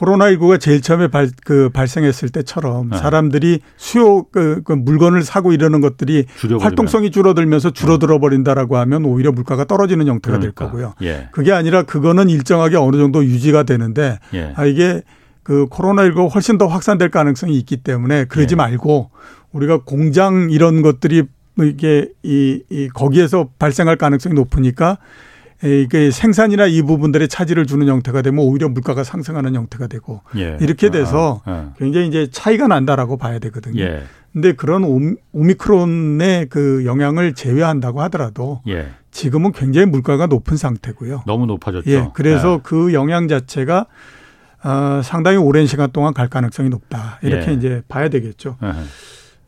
[0.00, 2.98] 코로나19가 제일 처음에 발, 그 발생했을 때처럼 네.
[2.98, 6.62] 사람들이 수요 그, 그 물건을 사고 이러는 것들이 줄여버리면.
[6.62, 10.64] 활동성이 줄어들면서 줄어들어 버린다라고 하면 오히려 물가가 떨어지는 형태가 그러니까.
[10.64, 10.94] 될 거고요.
[11.02, 11.28] 예.
[11.32, 14.52] 그게 아니라 그거는 일정하게 어느 정도 유지가 되는데 예.
[14.56, 15.02] 아 이게
[15.42, 18.56] 그 코로나19가 훨씬 더 확산될 가능성이 있기 때문에 그러지 예.
[18.56, 19.10] 말고
[19.52, 21.24] 우리가 공장 이런 것들이
[21.60, 24.98] 이게 이, 이 거기에서 발생할 가능성이 높으니까
[25.62, 30.56] 이게 생산이나 이 부분들의 차질을 주는 형태가 되면 오히려 물가가 상승하는 형태가 되고 예.
[30.60, 31.72] 이렇게 돼서 아, 아.
[31.78, 33.82] 굉장히 이제 차이가 난다라고 봐야 되거든요.
[33.82, 34.02] 예.
[34.32, 38.88] 근데 그런 오미크론의 그 영향을 제외한다고 하더라도 예.
[39.10, 41.24] 지금은 굉장히 물가가 높은 상태고요.
[41.26, 41.90] 너무 높아졌죠.
[41.90, 42.08] 예.
[42.14, 42.60] 그래서 예.
[42.62, 43.86] 그 영향 자체가
[44.62, 47.18] 어, 상당히 오랜 시간 동안 갈 가능성이 높다.
[47.22, 47.54] 이렇게 예.
[47.54, 48.56] 이제 봐야 되겠죠.
[48.62, 48.72] 예.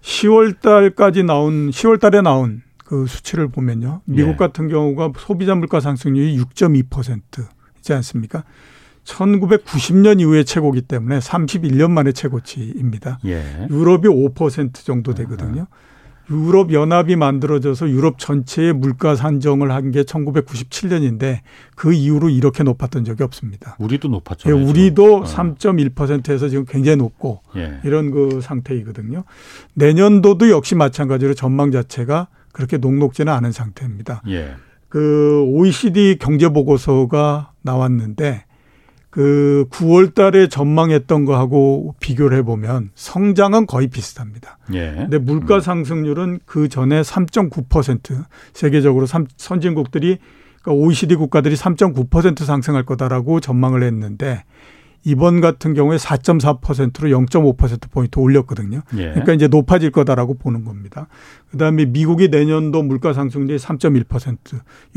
[0.03, 2.63] 10월 달까지 나온 10월 달에 나온
[2.93, 4.03] 그 수치를 보면요.
[4.05, 4.37] 미국 예.
[4.37, 8.45] 같은 경우가 소비자 물가 상승률이 6.2%이지 않습니까?
[9.05, 13.21] 1990년 이후에 최고기 때문에 31년 만에 최고치입니다.
[13.25, 13.67] 예.
[13.71, 15.69] 유럽이 5% 정도 되거든요.
[16.31, 21.41] 유럽 연합이 만들어져서 유럽 전체의 물가 산정을 한 게 1997년인데
[21.75, 23.75] 그 이후로 이렇게 높았던 적이 없습니다.
[23.79, 24.51] 우리도 높았죠.
[24.51, 25.25] 예, 우리도 어.
[25.25, 27.81] 3.1%에서 지금 굉장히 높고 예.
[27.85, 29.25] 이런 그 상태이거든요.
[29.73, 34.23] 내년도도 역시 마찬가지로 전망 자체가 그렇게 녹록지는 않은 상태입니다.
[34.29, 34.55] 예.
[34.89, 38.45] 그 OECD 경제 보고서가 나왔는데
[39.13, 44.59] 그 9월 달에 전망했던 거하고 비교를 해 보면 성장은 거의 비슷합니다.
[44.73, 44.93] 예.
[44.97, 45.61] 근데 물가 음.
[45.61, 48.25] 상승률은 그 전에 3.9%
[48.55, 50.19] 세계적으로 선진국들이
[50.63, 54.45] 그러니까 OECD 국가들이 3.9% 상승할 거다라고 전망을 했는데
[55.05, 58.83] 이번 같은 경우에 4.4%로 0.5%포인트 올렸거든요.
[58.95, 59.11] 예.
[59.11, 61.09] 그러니까 이제 높아질 거다라고 보는 겁니다.
[61.51, 64.37] 그 다음에 미국이 내년도 물가 상승률이 3.1%,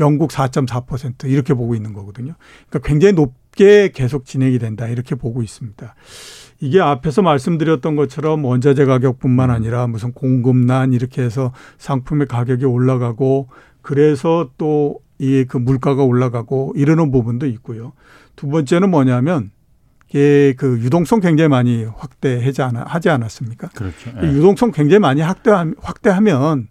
[0.00, 2.34] 영국 4.4% 이렇게 보고 있는 거거든요.
[2.68, 5.94] 그러니까 굉장히 높게 계속 진행이 된다 이렇게 보고 있습니다.
[6.60, 13.48] 이게 앞에서 말씀드렸던 것처럼 원자재 가격뿐만 아니라 무슨 공급난 이렇게 해서 상품의 가격이 올라가고
[13.82, 17.92] 그래서 또 이 그 물가가 올라가고 이러는 부분도 있고요.
[18.34, 19.55] 두 번째는 뭐냐면 예,
[20.10, 23.68] 그 유동성 굉장히 많이 확대하지 않아 하지 않았습니까?
[23.68, 24.10] 그렇죠.
[24.22, 24.26] 예.
[24.28, 26.68] 유동성 굉장히 많이 확대하, 확대하면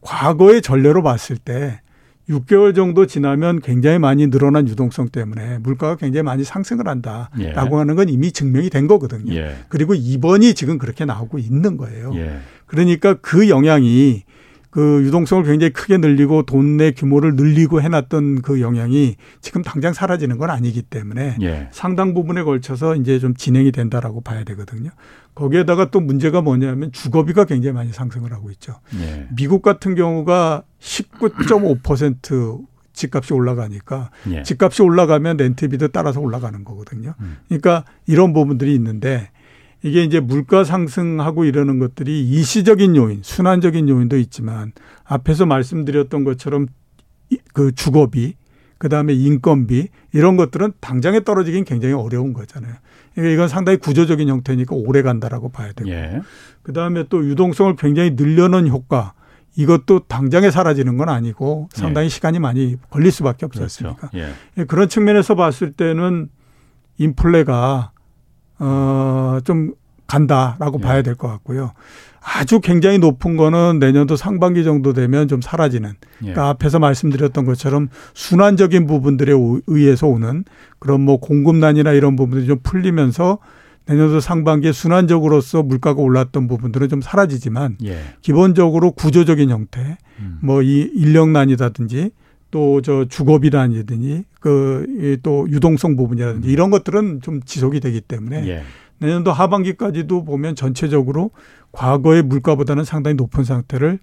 [0.00, 1.80] 과거의 전례로 봤을 때
[2.28, 7.52] 6개월 정도 지나면 굉장히 많이 늘어난 유동성 때문에 물가가 굉장히 많이 상승을 한다라고 예.
[7.54, 9.34] 하는 건 이미 증명이 된 거거든요.
[9.34, 9.56] 예.
[9.68, 12.12] 그리고 이번이 지금 그렇게 나오고 있는 거예요.
[12.16, 12.38] 예.
[12.66, 14.24] 그러니까 그 영향이
[14.70, 20.38] 그 유동성을 굉장히 크게 늘리고 돈 내 규모를 늘리고 해놨던 그 영향이 지금 당장 사라지는
[20.38, 21.68] 건 아니기 때문에 예.
[21.72, 24.90] 상당 부분에 걸쳐서 이제 좀 진행이 된다라고 봐야 되거든요.
[25.34, 28.80] 거기에다가 또 문제가 뭐냐면 주거비가 굉장히 많이 상승을 하고 있죠.
[29.00, 29.26] 예.
[29.34, 34.42] 미국 같은 경우가 19.5% 집값이 올라가니까 예.
[34.42, 37.14] 집값이 올라가면 렌트비도 따라서 올라가는 거거든요.
[37.20, 37.36] 음.
[37.48, 39.30] 그러니까 이런 부분들이 있는데
[39.82, 44.72] 이게 이제 물가 상승하고 이러는 것들이 일시적인 요인, 순환적인 요인도 있지만
[45.04, 46.66] 앞에서 말씀드렸던 것처럼
[47.52, 48.34] 그 주거비,
[48.78, 52.74] 그 다음에 인건비 이런 것들은 당장에 떨어지긴 굉장히 어려운 거잖아요.
[53.14, 55.90] 그러니까 이건 상당히 구조적인 형태니까 오래 간다라고 봐야 되고.
[55.90, 56.20] 예.
[56.62, 59.14] 그 다음에 또 유동성을 굉장히 늘려놓은 효과
[59.56, 62.08] 이것도 당장에 사라지는 건 아니고 상당히 예.
[62.08, 64.08] 시간이 많이 걸릴 수밖에 없었습니까?
[64.08, 64.28] 그렇죠.
[64.56, 64.64] 예.
[64.64, 66.28] 그런 측면에서 봤을 때는
[66.98, 67.90] 인플레가
[68.58, 69.72] 어, 좀
[70.06, 70.82] 간다라고 예.
[70.86, 71.72] 봐야 될 것 같고요.
[72.20, 75.90] 아주 굉장히 높은 거는 내년도 상반기 정도 되면 좀 사라지는.
[75.90, 75.94] 예.
[76.20, 79.32] 그러니까 앞에서 말씀드렸던 것처럼 순환적인 부분들에
[79.66, 80.44] 의해서 오는
[80.78, 83.38] 그런 뭐 공급난이나 이런 부분들이 좀 풀리면서
[83.86, 87.98] 내년도 상반기에 순환적으로서 물가가 올랐던 부분들은 좀 사라지지만 예.
[88.20, 90.38] 기본적으로 구조적인 형태, 음.
[90.42, 92.10] 뭐이 인력난이라든지
[92.50, 96.50] 또 저 주거비난이든지 그또 유동성 부분이라든지 음.
[96.50, 98.62] 이런 것들은 좀 지속이 되기 때문에 예.
[98.98, 101.30] 내년도 하반기까지도 보면 전체적으로
[101.72, 103.98] 과거의 물가보다는 상당히 높은 상태를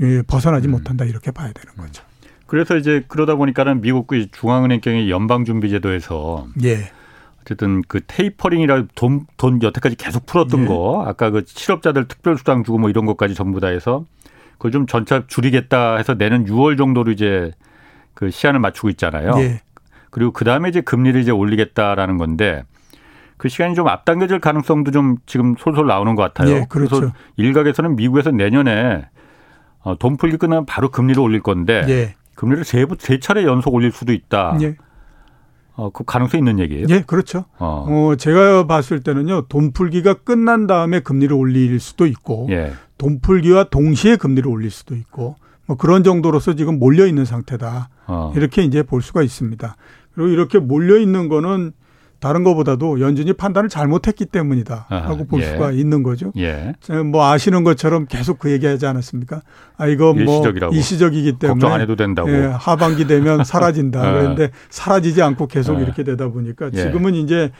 [0.00, 0.72] 예, 벗어나지 음.
[0.72, 2.04] 못한다 이렇게 봐야 되는 거죠.
[2.46, 6.90] 그래서 이제 그러다 보니까는 미국 그 중앙은행경의 연방준비제도에서 예.
[7.40, 10.66] 어쨌든 그 테이퍼링이라 돈, 돈 여태까지 계속 풀었던 예.
[10.66, 14.04] 거 아까 그 실업자들 특별수당 주고 뭐 이런 것까지 전부 다 해서
[14.52, 17.52] 그걸 좀 전차 줄이겠다 해서 내년 6월 정도로 이제
[18.14, 19.32] 그 시한을 맞추고 있잖아요.
[19.38, 19.60] 예.
[20.12, 22.64] 그리고 그 다음에 이제 금리를 이제 올리겠다라는 건데
[23.38, 26.54] 그 시간이 좀 앞당겨질 가능성도 좀 지금 솔솔 나오는 것 같아요.
[26.54, 26.96] 예, 그렇죠.
[27.00, 29.06] 그래서 일각에서는 미국에서 내년에
[29.80, 32.14] 어, 돈 풀기 끝나면 바로 금리를 올릴 건데 예.
[32.36, 34.58] 금리를 세, 세 차례 연속 올릴 수도 있다.
[34.60, 34.76] 예.
[35.74, 36.86] 어, 그 가능성이 있는 얘기예요?
[36.90, 37.46] 예, 그렇죠.
[37.58, 37.86] 어.
[37.88, 38.16] 어.
[38.16, 42.72] 제가 봤을 때는요, 돈 풀기가 끝난 다음에 금리를 올릴 수도 있고, 예.
[42.98, 45.36] 돈 풀기와 동시에 금리를 올릴 수도 있고,
[45.66, 47.88] 뭐 그런 정도로서 지금 몰려 있는 상태다.
[48.06, 48.32] 어.
[48.36, 49.76] 이렇게 이제 볼 수가 있습니다.
[50.14, 51.72] 그리고 이렇게 몰려 있는 거는
[52.20, 55.46] 다른 것보다도 연준이 판단을 잘못했기 때문이다 하고 볼 예.
[55.46, 56.32] 수가 있는 거죠.
[56.36, 56.72] 예.
[57.04, 59.42] 뭐 아시는 것처럼 계속 그 얘기하지 않았습니까?
[59.76, 60.72] 아 이거 뭐 일시적이라고.
[60.72, 62.30] 일시적이기 때문에 걱정 안 해도 된다고.
[62.30, 64.08] 예, 하반기 되면 사라진다.
[64.08, 64.20] 예.
[64.20, 65.82] 그런데 사라지지 않고 계속 예.
[65.82, 66.76] 이렇게 되다 보니까 예.
[66.82, 67.50] 지금은 이제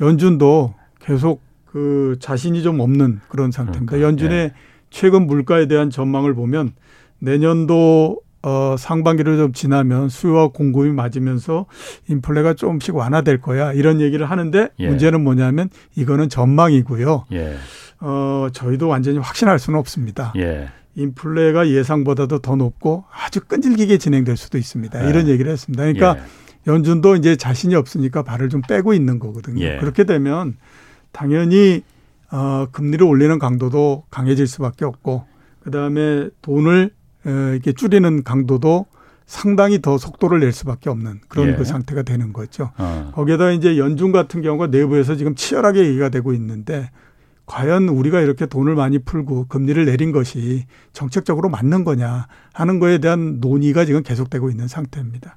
[0.00, 3.90] 연준도 계속 그 자신이 좀 없는 그런 상태입니다.
[3.96, 4.08] 그러니까.
[4.08, 4.52] 연준의
[4.88, 6.72] 최근 물가에 대한 전망을 보면
[7.18, 11.66] 내년도 어, 상반기를 좀 지나면 수요와 공급이 맞으면서
[12.08, 13.72] 인플레가 조금씩 완화될 거야.
[13.72, 14.86] 이런 얘기를 하는데 예.
[14.88, 17.24] 문제는 뭐냐면 이거는 전망이고요.
[17.32, 17.56] 예.
[17.98, 20.32] 어, 저희도 완전히 확신할 수는 없습니다.
[20.36, 20.68] 예.
[20.94, 25.04] 인플레가 예상보다도 더 높고 아주 끈질기게 진행될 수도 있습니다.
[25.04, 25.10] 예.
[25.10, 25.82] 이런 얘기를 했습니다.
[25.82, 26.70] 그러니까 예.
[26.70, 29.64] 연준도 이제 자신이 없으니까 발을 좀 빼고 있는 거거든요.
[29.64, 29.78] 예.
[29.78, 30.56] 그렇게 되면
[31.10, 31.82] 당연히
[32.30, 35.24] 어, 금리를 올리는 강도도 강해질 수밖에 없고
[35.64, 36.95] 그다음에 돈을 어,
[37.30, 38.86] 이렇게 줄이는 강도도
[39.26, 41.54] 상당히 더 속도를 낼 수밖에 없는 그런 예.
[41.56, 42.70] 그 상태가 되는 거죠.
[42.78, 43.10] 어.
[43.14, 46.90] 거기에다 이제 연준 같은 경우가 내부에서 지금 치열하게 얘기가 되고 있는데
[47.44, 53.38] 과연 우리가 이렇게 돈을 많이 풀고 금리를 내린 것이 정책적으로 맞는 거냐 하는 거에 대한
[53.40, 55.36] 논의가 지금 계속되고 있는 상태입니다.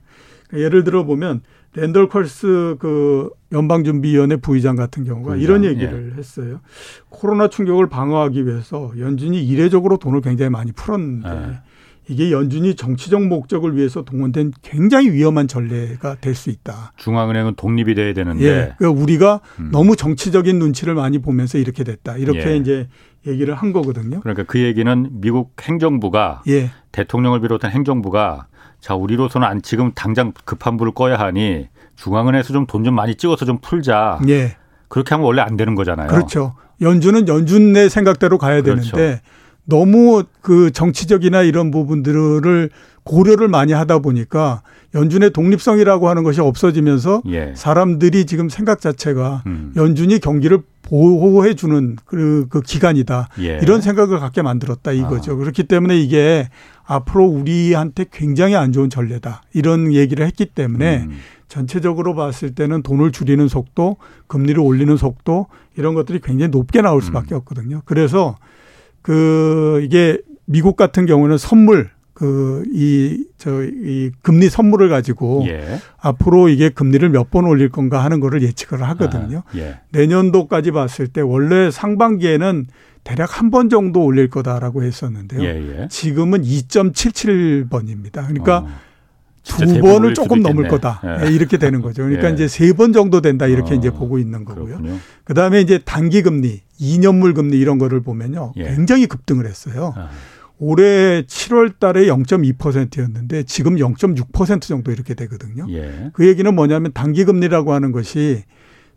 [0.54, 1.42] 예를 들어 보면
[1.76, 6.18] 랜덜 컬스 그 연방준비위원회 부의장 같은 경우가 부의장, 이런 얘기를 예.
[6.18, 6.62] 했어요.
[7.10, 11.69] 코로나 충격을 방어하기 위해서 연준이 이례적으로 돈을 굉장히 많이 풀었는데 예.
[12.10, 16.94] 이게 연준이 정치적 목적을 위해서 동원된 굉장히 위험한 전례가 될 수 있다.
[16.98, 18.74] 중앙은행은 독립이 돼야 되는데 예.
[18.78, 19.70] 그러니까 우리가 음.
[19.72, 22.16] 너무 정치적인 눈치를 많이 보면서 이렇게 됐다.
[22.18, 22.56] 이렇게 예.
[22.58, 22.88] 이제
[23.28, 24.22] 얘기를 한 거거든요.
[24.22, 26.72] 그러니까 그 얘기는 미국 행정부가 예.
[26.94, 28.48] 대통령을 비롯한 행정부가
[28.80, 33.46] 자 우리로서는 안 지금 당장 급한 불을 꺼야 하니 중앙은행에서 좀 돈좀 좀 많이 찍어서
[33.46, 34.20] 좀 풀자.
[34.30, 34.56] 예.
[34.88, 36.08] 그렇게 하면 원래 안 되는 거잖아요.
[36.08, 36.56] 그렇죠.
[36.82, 38.96] 연준은 연준 내 생각대로 가야 그렇죠.
[38.96, 39.22] 되는데
[39.70, 42.70] 너무 그 정치적이나 이런 부분들을
[43.04, 44.62] 고려를 많이 하다 보니까
[44.96, 47.54] 연준의 독립성이라고 하는 것이 없어지면서 예.
[47.56, 49.72] 사람들이 지금 생각 자체가 음.
[49.76, 53.30] 연준이 경기를 보호해 주는 그, 그 기간이다.
[53.42, 53.60] 예.
[53.62, 55.34] 이런 생각을 갖게 만들었다 이거죠.
[55.34, 55.36] 아.
[55.36, 56.50] 그렇기 때문에 이게
[56.86, 59.44] 앞으로 우리한테 굉장히 안 좋은 전례다.
[59.54, 61.18] 이런 얘기를 했기 때문에 음.
[61.48, 63.98] 전체적으로 봤을 때는 돈을 줄이는 속도,
[64.28, 65.48] 금리를 올리는 속도
[65.78, 67.38] 이런 것들이 굉장히 높게 나올 수밖에 음.
[67.38, 67.82] 없거든요.
[67.86, 68.38] 그래서
[69.02, 75.80] 그 이게 미국 같은 경우는 선물 그 이저이 금리 선물을 가지고 예.
[76.00, 79.44] 앞으로 이게 금리를 몇 번 올릴 건가 하는 거를 예측을 하거든요.
[79.48, 79.80] 아, 예.
[79.92, 82.68] 내년도까지 봤을 때 원래 상반기에는
[83.06, 85.42] 대략 한 번 정도 올릴 거다라고 했었는데요.
[85.44, 85.88] 예, 예.
[85.90, 88.28] 지금은 2.77번입니다.
[88.28, 88.68] 그러니까 어.
[89.50, 91.02] 두 번을 조금 넘을 거다.
[91.04, 91.28] 예.
[91.28, 91.32] 예.
[91.32, 92.04] 이렇게 되는 거죠.
[92.04, 92.34] 그러니까 예.
[92.34, 94.80] 이제 세 번 정도 된다 이렇게 어, 이제 보고 있는 거고요.
[95.26, 98.54] 그 다음에 이제 단기 금리, 2년물 금리 이런 거를 보면요.
[98.58, 98.64] 예.
[98.66, 99.94] 굉장히 급등을 했어요.
[99.98, 100.10] 아.
[100.62, 105.66] 올해 7월 달에 0.2%였는데 지금 0.6% 정도 이렇게 되거든요.
[105.70, 106.10] 예.
[106.14, 108.44] 그 얘기는 뭐냐면 단기 금리라고 하는 것이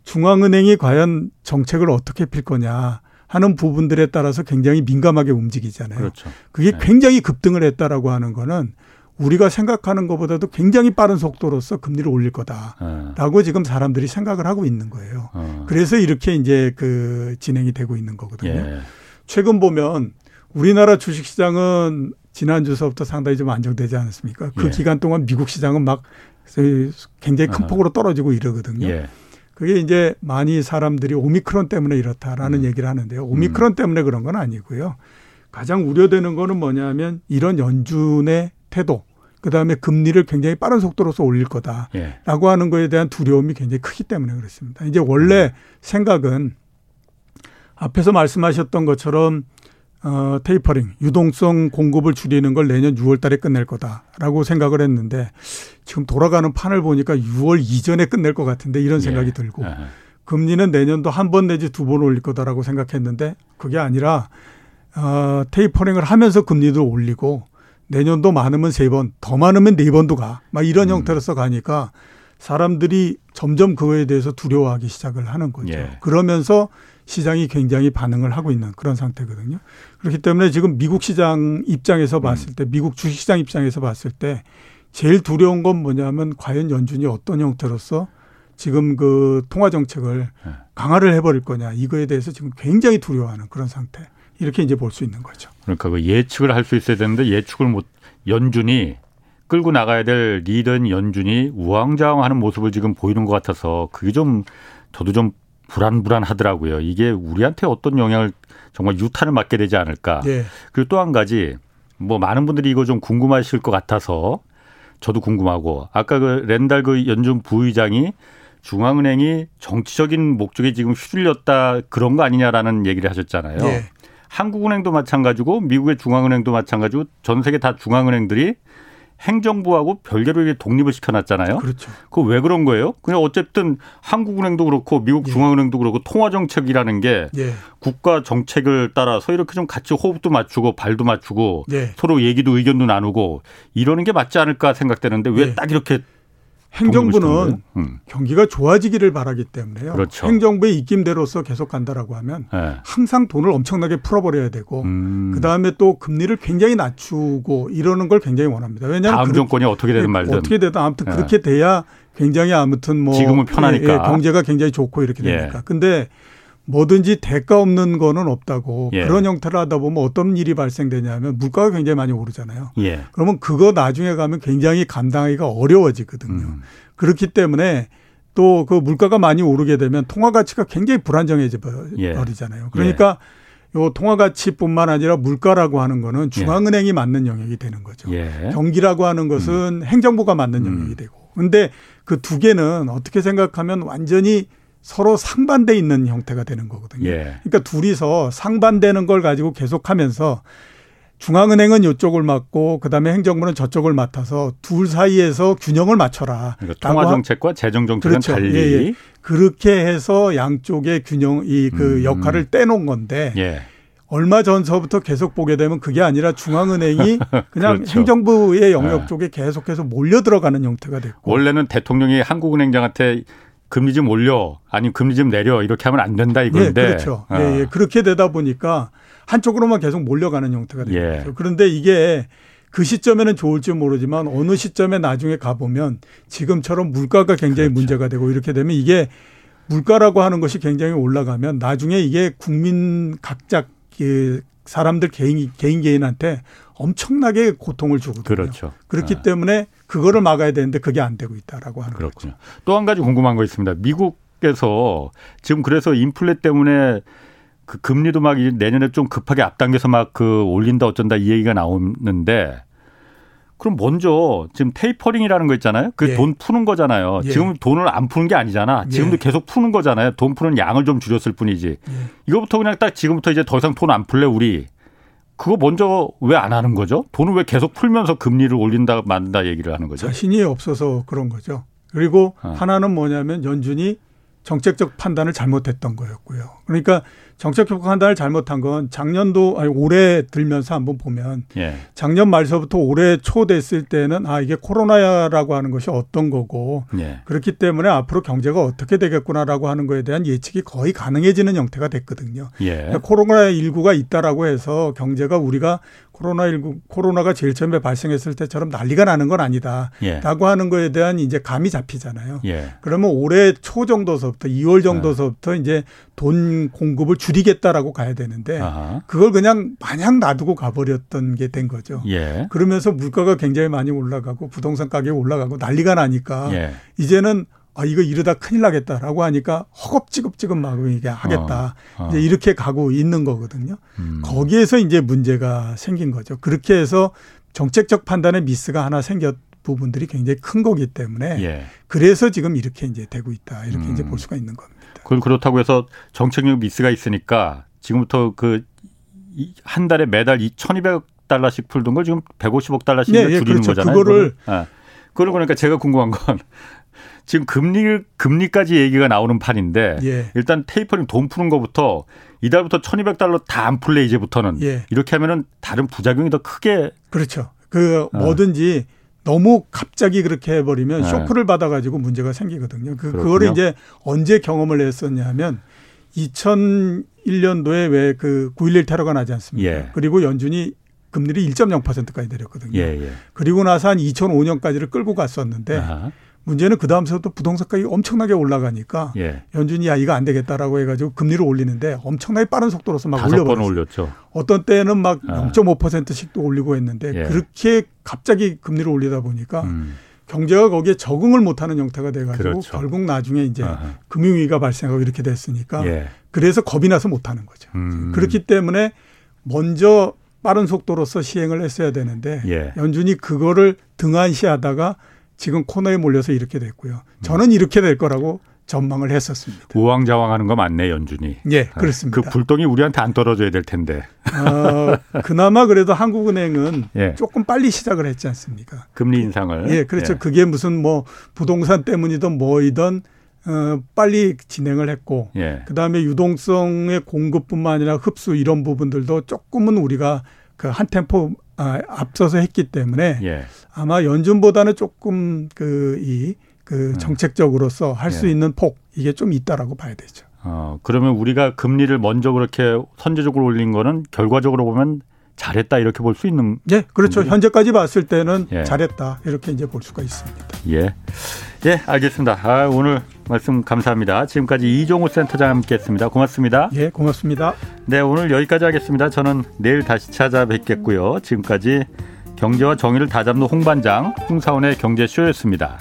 [0.03, 5.97] 중앙은행이 과연 정책을 어떻게 필 거냐 하는 부분들에 따라서 굉장히 민감하게 움직이잖아요.
[5.97, 6.29] 그렇죠.
[6.51, 6.77] 그게 네.
[6.81, 8.73] 굉장히 급등을 했다라고 하는 거는
[9.17, 13.43] 우리가 생각하는 것보다도 굉장히 빠른 속도로서 금리를 올릴 거다라고 네.
[13.43, 15.29] 지금 사람들이 생각을 하고 있는 거예요.
[15.33, 15.65] 어.
[15.67, 18.51] 그래서 이렇게 이제 그 진행이 되고 있는 거거든요.
[18.51, 18.79] 예.
[19.27, 20.13] 최근 보면
[20.53, 24.51] 우리나라 주식 시장은 지난주서부터 상당히 좀 안정되지 않았습니까?
[24.55, 24.69] 그 예.
[24.71, 26.01] 기간 동안 미국 시장은 막
[27.21, 28.87] 굉장히 큰 폭으로 떨어지고 이러거든요.
[28.87, 29.07] 예.
[29.53, 32.63] 그게 이제 많이 사람들이 오미크론 때문에 이렇다라는 음.
[32.65, 33.23] 얘기를 하는데요.
[33.23, 33.75] 오미크론 음.
[33.75, 34.95] 때문에 그런 건 아니고요.
[35.51, 39.03] 가장 우려되는 거는 뭐냐면 이런 연준의 태도,
[39.39, 42.49] 그 다음에 금리를 굉장히 빠른 속도로서 올릴 거다라고 예.
[42.49, 44.83] 하는 거에 대한 두려움이 굉장히 크기 때문에 그렇습니다.
[44.85, 45.57] 이제 원래 음.
[45.81, 46.55] 생각은
[47.75, 49.43] 앞에서 말씀하셨던 것처럼
[50.03, 55.29] 어, 테이퍼링, 유동성 공급을 줄이는 걸 내년 6월 달에 끝낼 거다라고 생각을 했는데
[55.85, 59.33] 지금 돌아가는 판을 보니까 6월 이전에 끝낼 것 같은데 이런 생각이 예.
[59.33, 59.63] 들고
[60.25, 64.29] 금리는 내년도 한 번 내지 두 번 올릴 거다라고 생각했는데 그게 아니라
[64.95, 67.43] 어, 테이퍼링을 하면서 금리도 올리고
[67.87, 70.41] 내년도 많으면 세 번, 더 많으면 네 번도 가.
[70.51, 70.95] 막 이런 음.
[70.95, 71.91] 형태로서 가니까
[72.39, 75.73] 사람들이 점점 그거에 대해서 두려워하기 시작을 하는 거죠.
[75.73, 75.97] 예.
[76.01, 76.69] 그러면서
[77.05, 79.59] 시장이 굉장히 반응을 하고 있는 그런 상태거든요.
[79.99, 82.21] 그렇기 때문에 지금 미국 시장 입장에서 음.
[82.21, 84.43] 봤을 때, 미국 주식시장 입장에서 봤을 때
[84.91, 88.07] 제일 두려운 건 뭐냐면 과연 연준이 어떤 형태로서
[88.55, 90.51] 지금 그 통화 정책을 예.
[90.75, 94.07] 강화를 해버릴 거냐 이거에 대해서 지금 굉장히 두려워하는 그런 상태.
[94.39, 95.49] 이렇게 이제 볼 수 있는 거죠.
[95.63, 97.85] 그러니까 그 예측을 할 수 있어야 되는데 예측을 못
[98.27, 98.95] 연준이
[99.47, 104.43] 끌고 나가야 될 리더인 연준이 우왕좌왕하는 모습을 지금 보이는 것 같아서 그게 좀
[104.93, 105.31] 저도 좀
[105.67, 106.79] 불안불안하더라고요.
[106.81, 108.31] 이게 우리한테 어떤 영향을
[108.73, 110.21] 정말 유탄을 맞게 되지 않을까.
[110.21, 110.43] 네.
[110.71, 111.55] 그리고 또 한 가지
[111.97, 114.39] 뭐 많은 분들이 이거 좀 궁금하실 것 같아서
[114.99, 118.13] 저도 궁금하고 아까 그 렌달 그 연준 부의장이
[118.61, 123.57] 중앙은행이 정치적인 목적에 지금 휘둘렸다 그런 거 아니냐라는 얘기를 하셨잖아요.
[123.57, 123.83] 네.
[124.33, 128.55] 한국은행도 마찬가지고 미국의 중앙은행도 마찬가지고 전 세계 다 중앙은행들이
[129.21, 131.59] 행정부하고 별개로 이게 독립을 시켜놨잖아요.
[131.59, 131.91] 그렇죠.
[132.09, 132.93] 그왜 그런 거예요?
[133.03, 135.31] 그냥 어쨌든 한국은행도 그렇고 미국 예.
[135.31, 137.53] 중앙은행도 그렇고 통화 정책이라는 게 예.
[137.77, 141.91] 국가 정책을 따라서 이렇게 좀 같이 호흡도 맞추고 발도 맞추고 예.
[141.95, 143.43] 서로 얘기도 의견도 나누고
[143.75, 145.99] 이러는 게 맞지 않을까 생각되는데 왜딱 이렇게
[146.73, 147.99] 행정부는 음.
[148.07, 149.93] 경기가 좋아지기를 바라기 때문에요.
[149.93, 150.27] 그렇죠.
[150.27, 152.77] 행정부의 입김대로서 계속 간다라고 하면 네.
[152.83, 155.31] 항상 돈을 엄청나게 풀어버려야 되고 음.
[155.33, 158.87] 그 다음에 또 금리를 굉장히 낮추고 이러는 걸 굉장히 원합니다.
[158.87, 161.15] 왜냐하면 다음 정권이 어떻게 되든 말든 어떻게 되든 아무튼 네.
[161.15, 161.83] 그렇게 돼야
[162.15, 165.57] 굉장히 아무튼 뭐 지금은 편하니까 예, 예, 경제가 굉장히 좋고 이렇게 되니까.
[165.57, 165.61] 예.
[165.65, 166.07] 근데
[166.65, 169.05] 뭐든지 대가 없는 거는 없다고 예.
[169.05, 172.71] 그런 형태를 하다 보면 어떤 일이 발생되냐면 물가가 굉장히 많이 오르잖아요.
[172.79, 173.01] 예.
[173.11, 176.45] 그러면 그거 나중에 가면 굉장히 감당하기가 어려워지거든요.
[176.45, 176.61] 음.
[176.95, 177.89] 그렇기 때문에
[178.35, 181.59] 또 그 물가가 많이 오르게 되면 통화 가치가 굉장히 불안정해져
[181.97, 182.13] 예.
[182.13, 182.69] 버리잖아요.
[182.71, 183.19] 그러니까
[183.75, 183.79] 예.
[183.79, 186.93] 요 통화 가치뿐만 아니라 물가라고 하는 거는 중앙은행이 예.
[186.93, 188.11] 맞는 영역이 되는 거죠.
[188.13, 188.49] 예.
[188.53, 189.83] 경기라고 하는 것은 음.
[189.83, 190.95] 행정부가 맞는 영역이 음.
[190.95, 191.29] 되고.
[191.35, 191.71] 근데
[192.05, 194.47] 그 두 개는 어떻게 생각하면 완전히
[194.83, 197.09] 서로 상반돼 있는 형태가 되는 거거든요.
[197.09, 197.39] 예.
[197.43, 200.43] 그러니까 둘이서 상반되는 걸 가지고 계속하면서
[201.19, 206.57] 중앙은행은 이쪽을 맡고 그다음에 행정부는 저쪽을 맡아서 둘 사이에서 균형을 맞춰라.
[206.59, 208.33] 그러니까 통화 정책과 재정 정책은 그렇죠.
[208.33, 208.93] 달리 예, 예.
[209.21, 212.03] 그렇게 해서 양쪽의 균형 이그 음.
[212.03, 213.61] 역할을 떼놓은 건데 예.
[214.07, 217.19] 얼마 전서부터 계속 보게 되면 그게 아니라 중앙은행이
[217.51, 217.99] 그냥 그렇죠.
[217.99, 219.05] 행정부의 영역 예.
[219.05, 223.23] 쪽에 계속해서 몰려 들어가는 형태가 됐고 원래는 대통령이 한국은행장한테
[223.73, 226.79] 금리 좀 올려 아니면 금리 좀 내려 이렇게 하면 안 된다 이건데.
[226.79, 227.25] 예, 그렇죠.
[227.27, 227.41] 아.
[227.41, 227.65] 예, 예.
[227.65, 228.91] 그렇게 되다 보니까
[229.25, 231.17] 한쪽으로만 계속 몰려가는 형태가 되는 예.
[231.17, 231.33] 거죠.
[231.33, 232.27] 그런데 이게
[232.69, 237.73] 그 시점에는 좋을지 모르지만 어느 시점에 나중에 가보면 지금처럼 물가가 굉장히 그렇죠.
[237.73, 239.07] 문제가 되고 이렇게 되면 이게
[239.65, 243.65] 물가라고 하는 것이 굉장히 올라가면 나중에 이게 국민 각자
[243.97, 246.43] 그 사람들 개인 개인 개인한테
[246.75, 248.23] 엄청나게 고통을 주거든요.
[248.23, 248.73] 그렇죠.
[248.87, 249.21] 그렇기 아.
[249.23, 252.33] 때문에 그거를 막아야 되는데 그게 안 되고 있다라고 하는 그렇군요.
[252.65, 253.75] 또한 가지 궁금한 거 있습니다.
[253.77, 255.11] 미국에서
[255.43, 257.01] 지금 그래서 인플레 때문에
[257.65, 262.63] 그 금리도 막 내년에 좀 급하게 앞당겨서 막 그 올린다 어쩐다 이 얘기가 나오는데
[263.57, 265.91] 그럼 먼저 지금 테이퍼링이라는 거 있잖아요.
[265.95, 266.33] 그돈 예.
[266.39, 267.21] 푸는 거잖아요.
[267.25, 267.29] 예.
[267.29, 268.85] 지금 돈을 안 푸는 게 아니잖아.
[268.89, 269.17] 지금도 예.
[269.17, 270.11] 계속 푸는 거잖아요.
[270.17, 271.67] 돈 푸는 양을 좀 줄였을 뿐이지.
[271.67, 271.93] 예.
[272.27, 274.65] 이거부터 그냥 딱 지금부터 이제 더 이상 돈 안 풀래 우리.
[275.35, 277.05] 그거 먼저 왜 안 하는 거죠?
[277.11, 280.07] 돈을 왜 계속 풀면서 금리를 올린다 만다 얘기를 하는 거죠?
[280.07, 281.63] 자신이 없어서 그런 거죠.
[281.91, 282.49] 그리고 어.
[282.57, 283.97] 하나는 뭐냐면 연준이
[284.43, 286.49] 정책적 판단을 잘못했던 거였고요.
[286.65, 287.01] 그러니까
[287.37, 291.75] 정책적 판단을 잘못한 건 작년도 아니 올해 들면서 한번 보면 예.
[291.95, 297.21] 작년 말서부터 올해 초 됐을 때는 아 이게 코로나라고 하는 것이 어떤 거고 예.
[297.25, 302.49] 그렇기 때문에 앞으로 경제가 어떻게 되겠구나라고 하는 거에 대한 예측이 거의 가능해지는 형태가 됐거든요.
[302.61, 302.75] 예.
[302.75, 305.79] 그러니까 코로나 19가 있다라고 해서 경제가 우리가
[306.13, 309.91] 코로나19 코로나가 제일 처음에 발생했을 때처럼 난리가 나는 건 아니다.
[310.01, 310.19] 예.
[310.19, 312.41] 라고 하는 거에 대한 이제 감이 잡히잖아요.
[312.45, 312.73] 예.
[312.81, 315.57] 그러면 올해 초 정도서부터 2월 정도서부터 예.
[315.59, 315.83] 이제
[316.15, 319.01] 돈 공급을 줄이겠다라고 가야 되는데 아하.
[319.07, 322.01] 그걸 그냥 마냥 놔두고 가버렸던 게 된 거죠.
[322.07, 322.47] 예.
[322.49, 326.71] 그러면서 물가가 굉장히 많이 올라가고 부동산 가격이 올라가고 난리가 나니까 예.
[326.97, 327.45] 이제는
[327.75, 332.09] 아 이거 이러다 큰일 나겠다라고 하니까 허겁지겁지겁 막 이게 하겠다 어, 어.
[332.09, 333.77] 이제 이렇게 가고 있는 거거든요.
[333.99, 334.21] 음.
[334.23, 336.37] 거기에서 이제 문제가 생긴 거죠.
[336.37, 337.11] 그렇게 해서
[337.53, 341.65] 정책적 판단에 미스가 하나 생겼 부분들이 굉장히 큰 거기 때문에 예.
[341.87, 343.93] 그래서 지금 이렇게 이제 되고 있다 이렇게 음.
[343.93, 344.81] 이제 볼 수가 있는 겁니다.
[345.03, 348.65] 그건 그렇다고 해서 정책력 미스가 있으니까 지금부터 그
[349.63, 353.71] 한 달에 매달 2,200달러씩 풀던 걸 지금 150억 달러씩 네, 예, 줄이는 그렇죠.
[353.71, 353.97] 거잖아요.
[353.97, 354.67] 그거를 아.
[355.09, 356.39] 그걸 그러니까 제가 궁금한 건
[357.25, 360.25] 지금 금리 금리까지 얘기가 나오는 판인데 예.
[360.35, 362.03] 일단 테이퍼링 돈 푸는 것부터
[362.41, 364.85] 이달부터 1,200달러 다 안 풀래 이제부터는 예.
[364.89, 367.51] 이렇게 하면은 다른 부작용이 더 크게 그렇죠.
[367.69, 368.17] 그 어.
[368.17, 368.85] 뭐든지
[369.23, 371.09] 너무 갑자기 그렇게 해버리면 네.
[371.09, 372.97] 쇼크를 받아가지고 문제가 생기거든요.
[372.97, 375.61] 그, 그거를 이제 언제 경험을 했었냐면
[376.17, 379.69] 2001년도에 왜 그 9.11 테러가 나지 않습니까?
[379.69, 379.89] 예.
[379.93, 380.73] 그리고 연준이
[381.11, 382.77] 금리를 1.0%까지 내렸거든요.
[382.79, 383.11] 예, 예.
[383.33, 386.11] 그리고 나서 한 2005년까지를 끌고 갔었는데 아하.
[386.45, 389.43] 문제는 그 다음서부터 부동산 가격이 엄청나게 올라가니까 예.
[389.55, 393.65] 연준이 야 이거 안 되겠다라고 해가지고 금리를 올리는데 엄청나게 빠른 속도로서 막 올려버렸어요.
[393.65, 394.11] 올렸죠.
[394.31, 395.51] 어떤 때는 막 아.
[395.51, 397.23] 0.5%씩도 올리고 했는데 예.
[397.23, 399.95] 그렇게 갑자기 금리를 올리다 보니까 음.
[400.27, 402.71] 경제가 거기에 적응을 못하는 형태가 돼가지고 그렇죠.
[402.77, 403.95] 결국 나중에 이제 아하.
[404.07, 406.07] 금융위기가 발생하고 이렇게 됐으니까 예.
[406.31, 407.69] 그래서 겁이 나서 못하는 거죠.
[407.75, 408.11] 음.
[408.13, 408.91] 그렇기 때문에
[409.43, 412.73] 먼저 빠른 속도로서 시행을 했어야 되는데 예.
[412.75, 414.97] 연준이 그거를 등한시하다가
[415.37, 417.01] 지금 코너에 몰려서 이렇게 됐고요.
[417.21, 419.65] 저는 이렇게 될 거라고 전망을 했었습니다.
[419.75, 421.37] 우왕좌왕하는 거 맞네 연준이.
[421.51, 422.21] 예, 그렇습니다.
[422.21, 424.03] 그 불똥이 우리한테 안 떨어져야 될 텐데.
[424.33, 427.15] 어, 그나마 그래도 한국은행은 예.
[427.15, 428.87] 조금 빨리 시작을 했지 않습니까?
[428.93, 429.69] 금리 인상을.
[429.69, 430.13] 예, 그렇죠.
[430.13, 430.17] 예.
[430.17, 431.03] 그게 무슨 뭐
[431.35, 433.01] 부동산 때문이든 뭐이든
[433.45, 435.63] 어, 빨리 진행을 했고, 예.
[435.67, 440.23] 그 다음에 유동성의 공급뿐만 아니라 흡수 이런 부분들도 조금은 우리가
[440.55, 443.45] 그 한 템포 아, 앞서서 했기 때문에 예.
[443.73, 446.97] 아마 연준보다는 조금 그 이그 음.
[446.97, 448.31] 정책적으로서 할수 예.
[448.31, 450.25] 있는 폭 이게 좀 있다라고 봐야 되죠.
[450.43, 455.01] 어, 그러면 우리가 금리를 먼저 그렇게 선제적으로 올린 거는 결과적으로 보면
[455.35, 456.59] 잘했다 이렇게 볼 수 있는.
[456.71, 457.21] 예, 그렇죠.
[457.21, 457.33] 건가요?
[457.33, 458.63] 현재까지 봤을 때는 예.
[458.63, 460.45] 잘했다 이렇게 이제 볼 수가 있습니다.
[460.69, 460.93] 예,
[461.65, 462.39] 예, 알겠습니다.
[462.43, 464.25] 아, 오늘 말씀 감사합니다.
[464.25, 466.09] 지금까지 이종우 센터장 함께했습니다.
[466.09, 466.69] 고맙습니다.
[466.73, 467.53] 예, 고맙습니다.
[467.85, 469.09] 네, 오늘 여기까지 하겠습니다.
[469.09, 471.19] 저는 내일 다시 찾아뵙겠고요.
[471.21, 471.85] 지금까지
[472.35, 475.77] 경제와 정의를 다잡는 홍반장 홍사원의 경제쇼였습니다.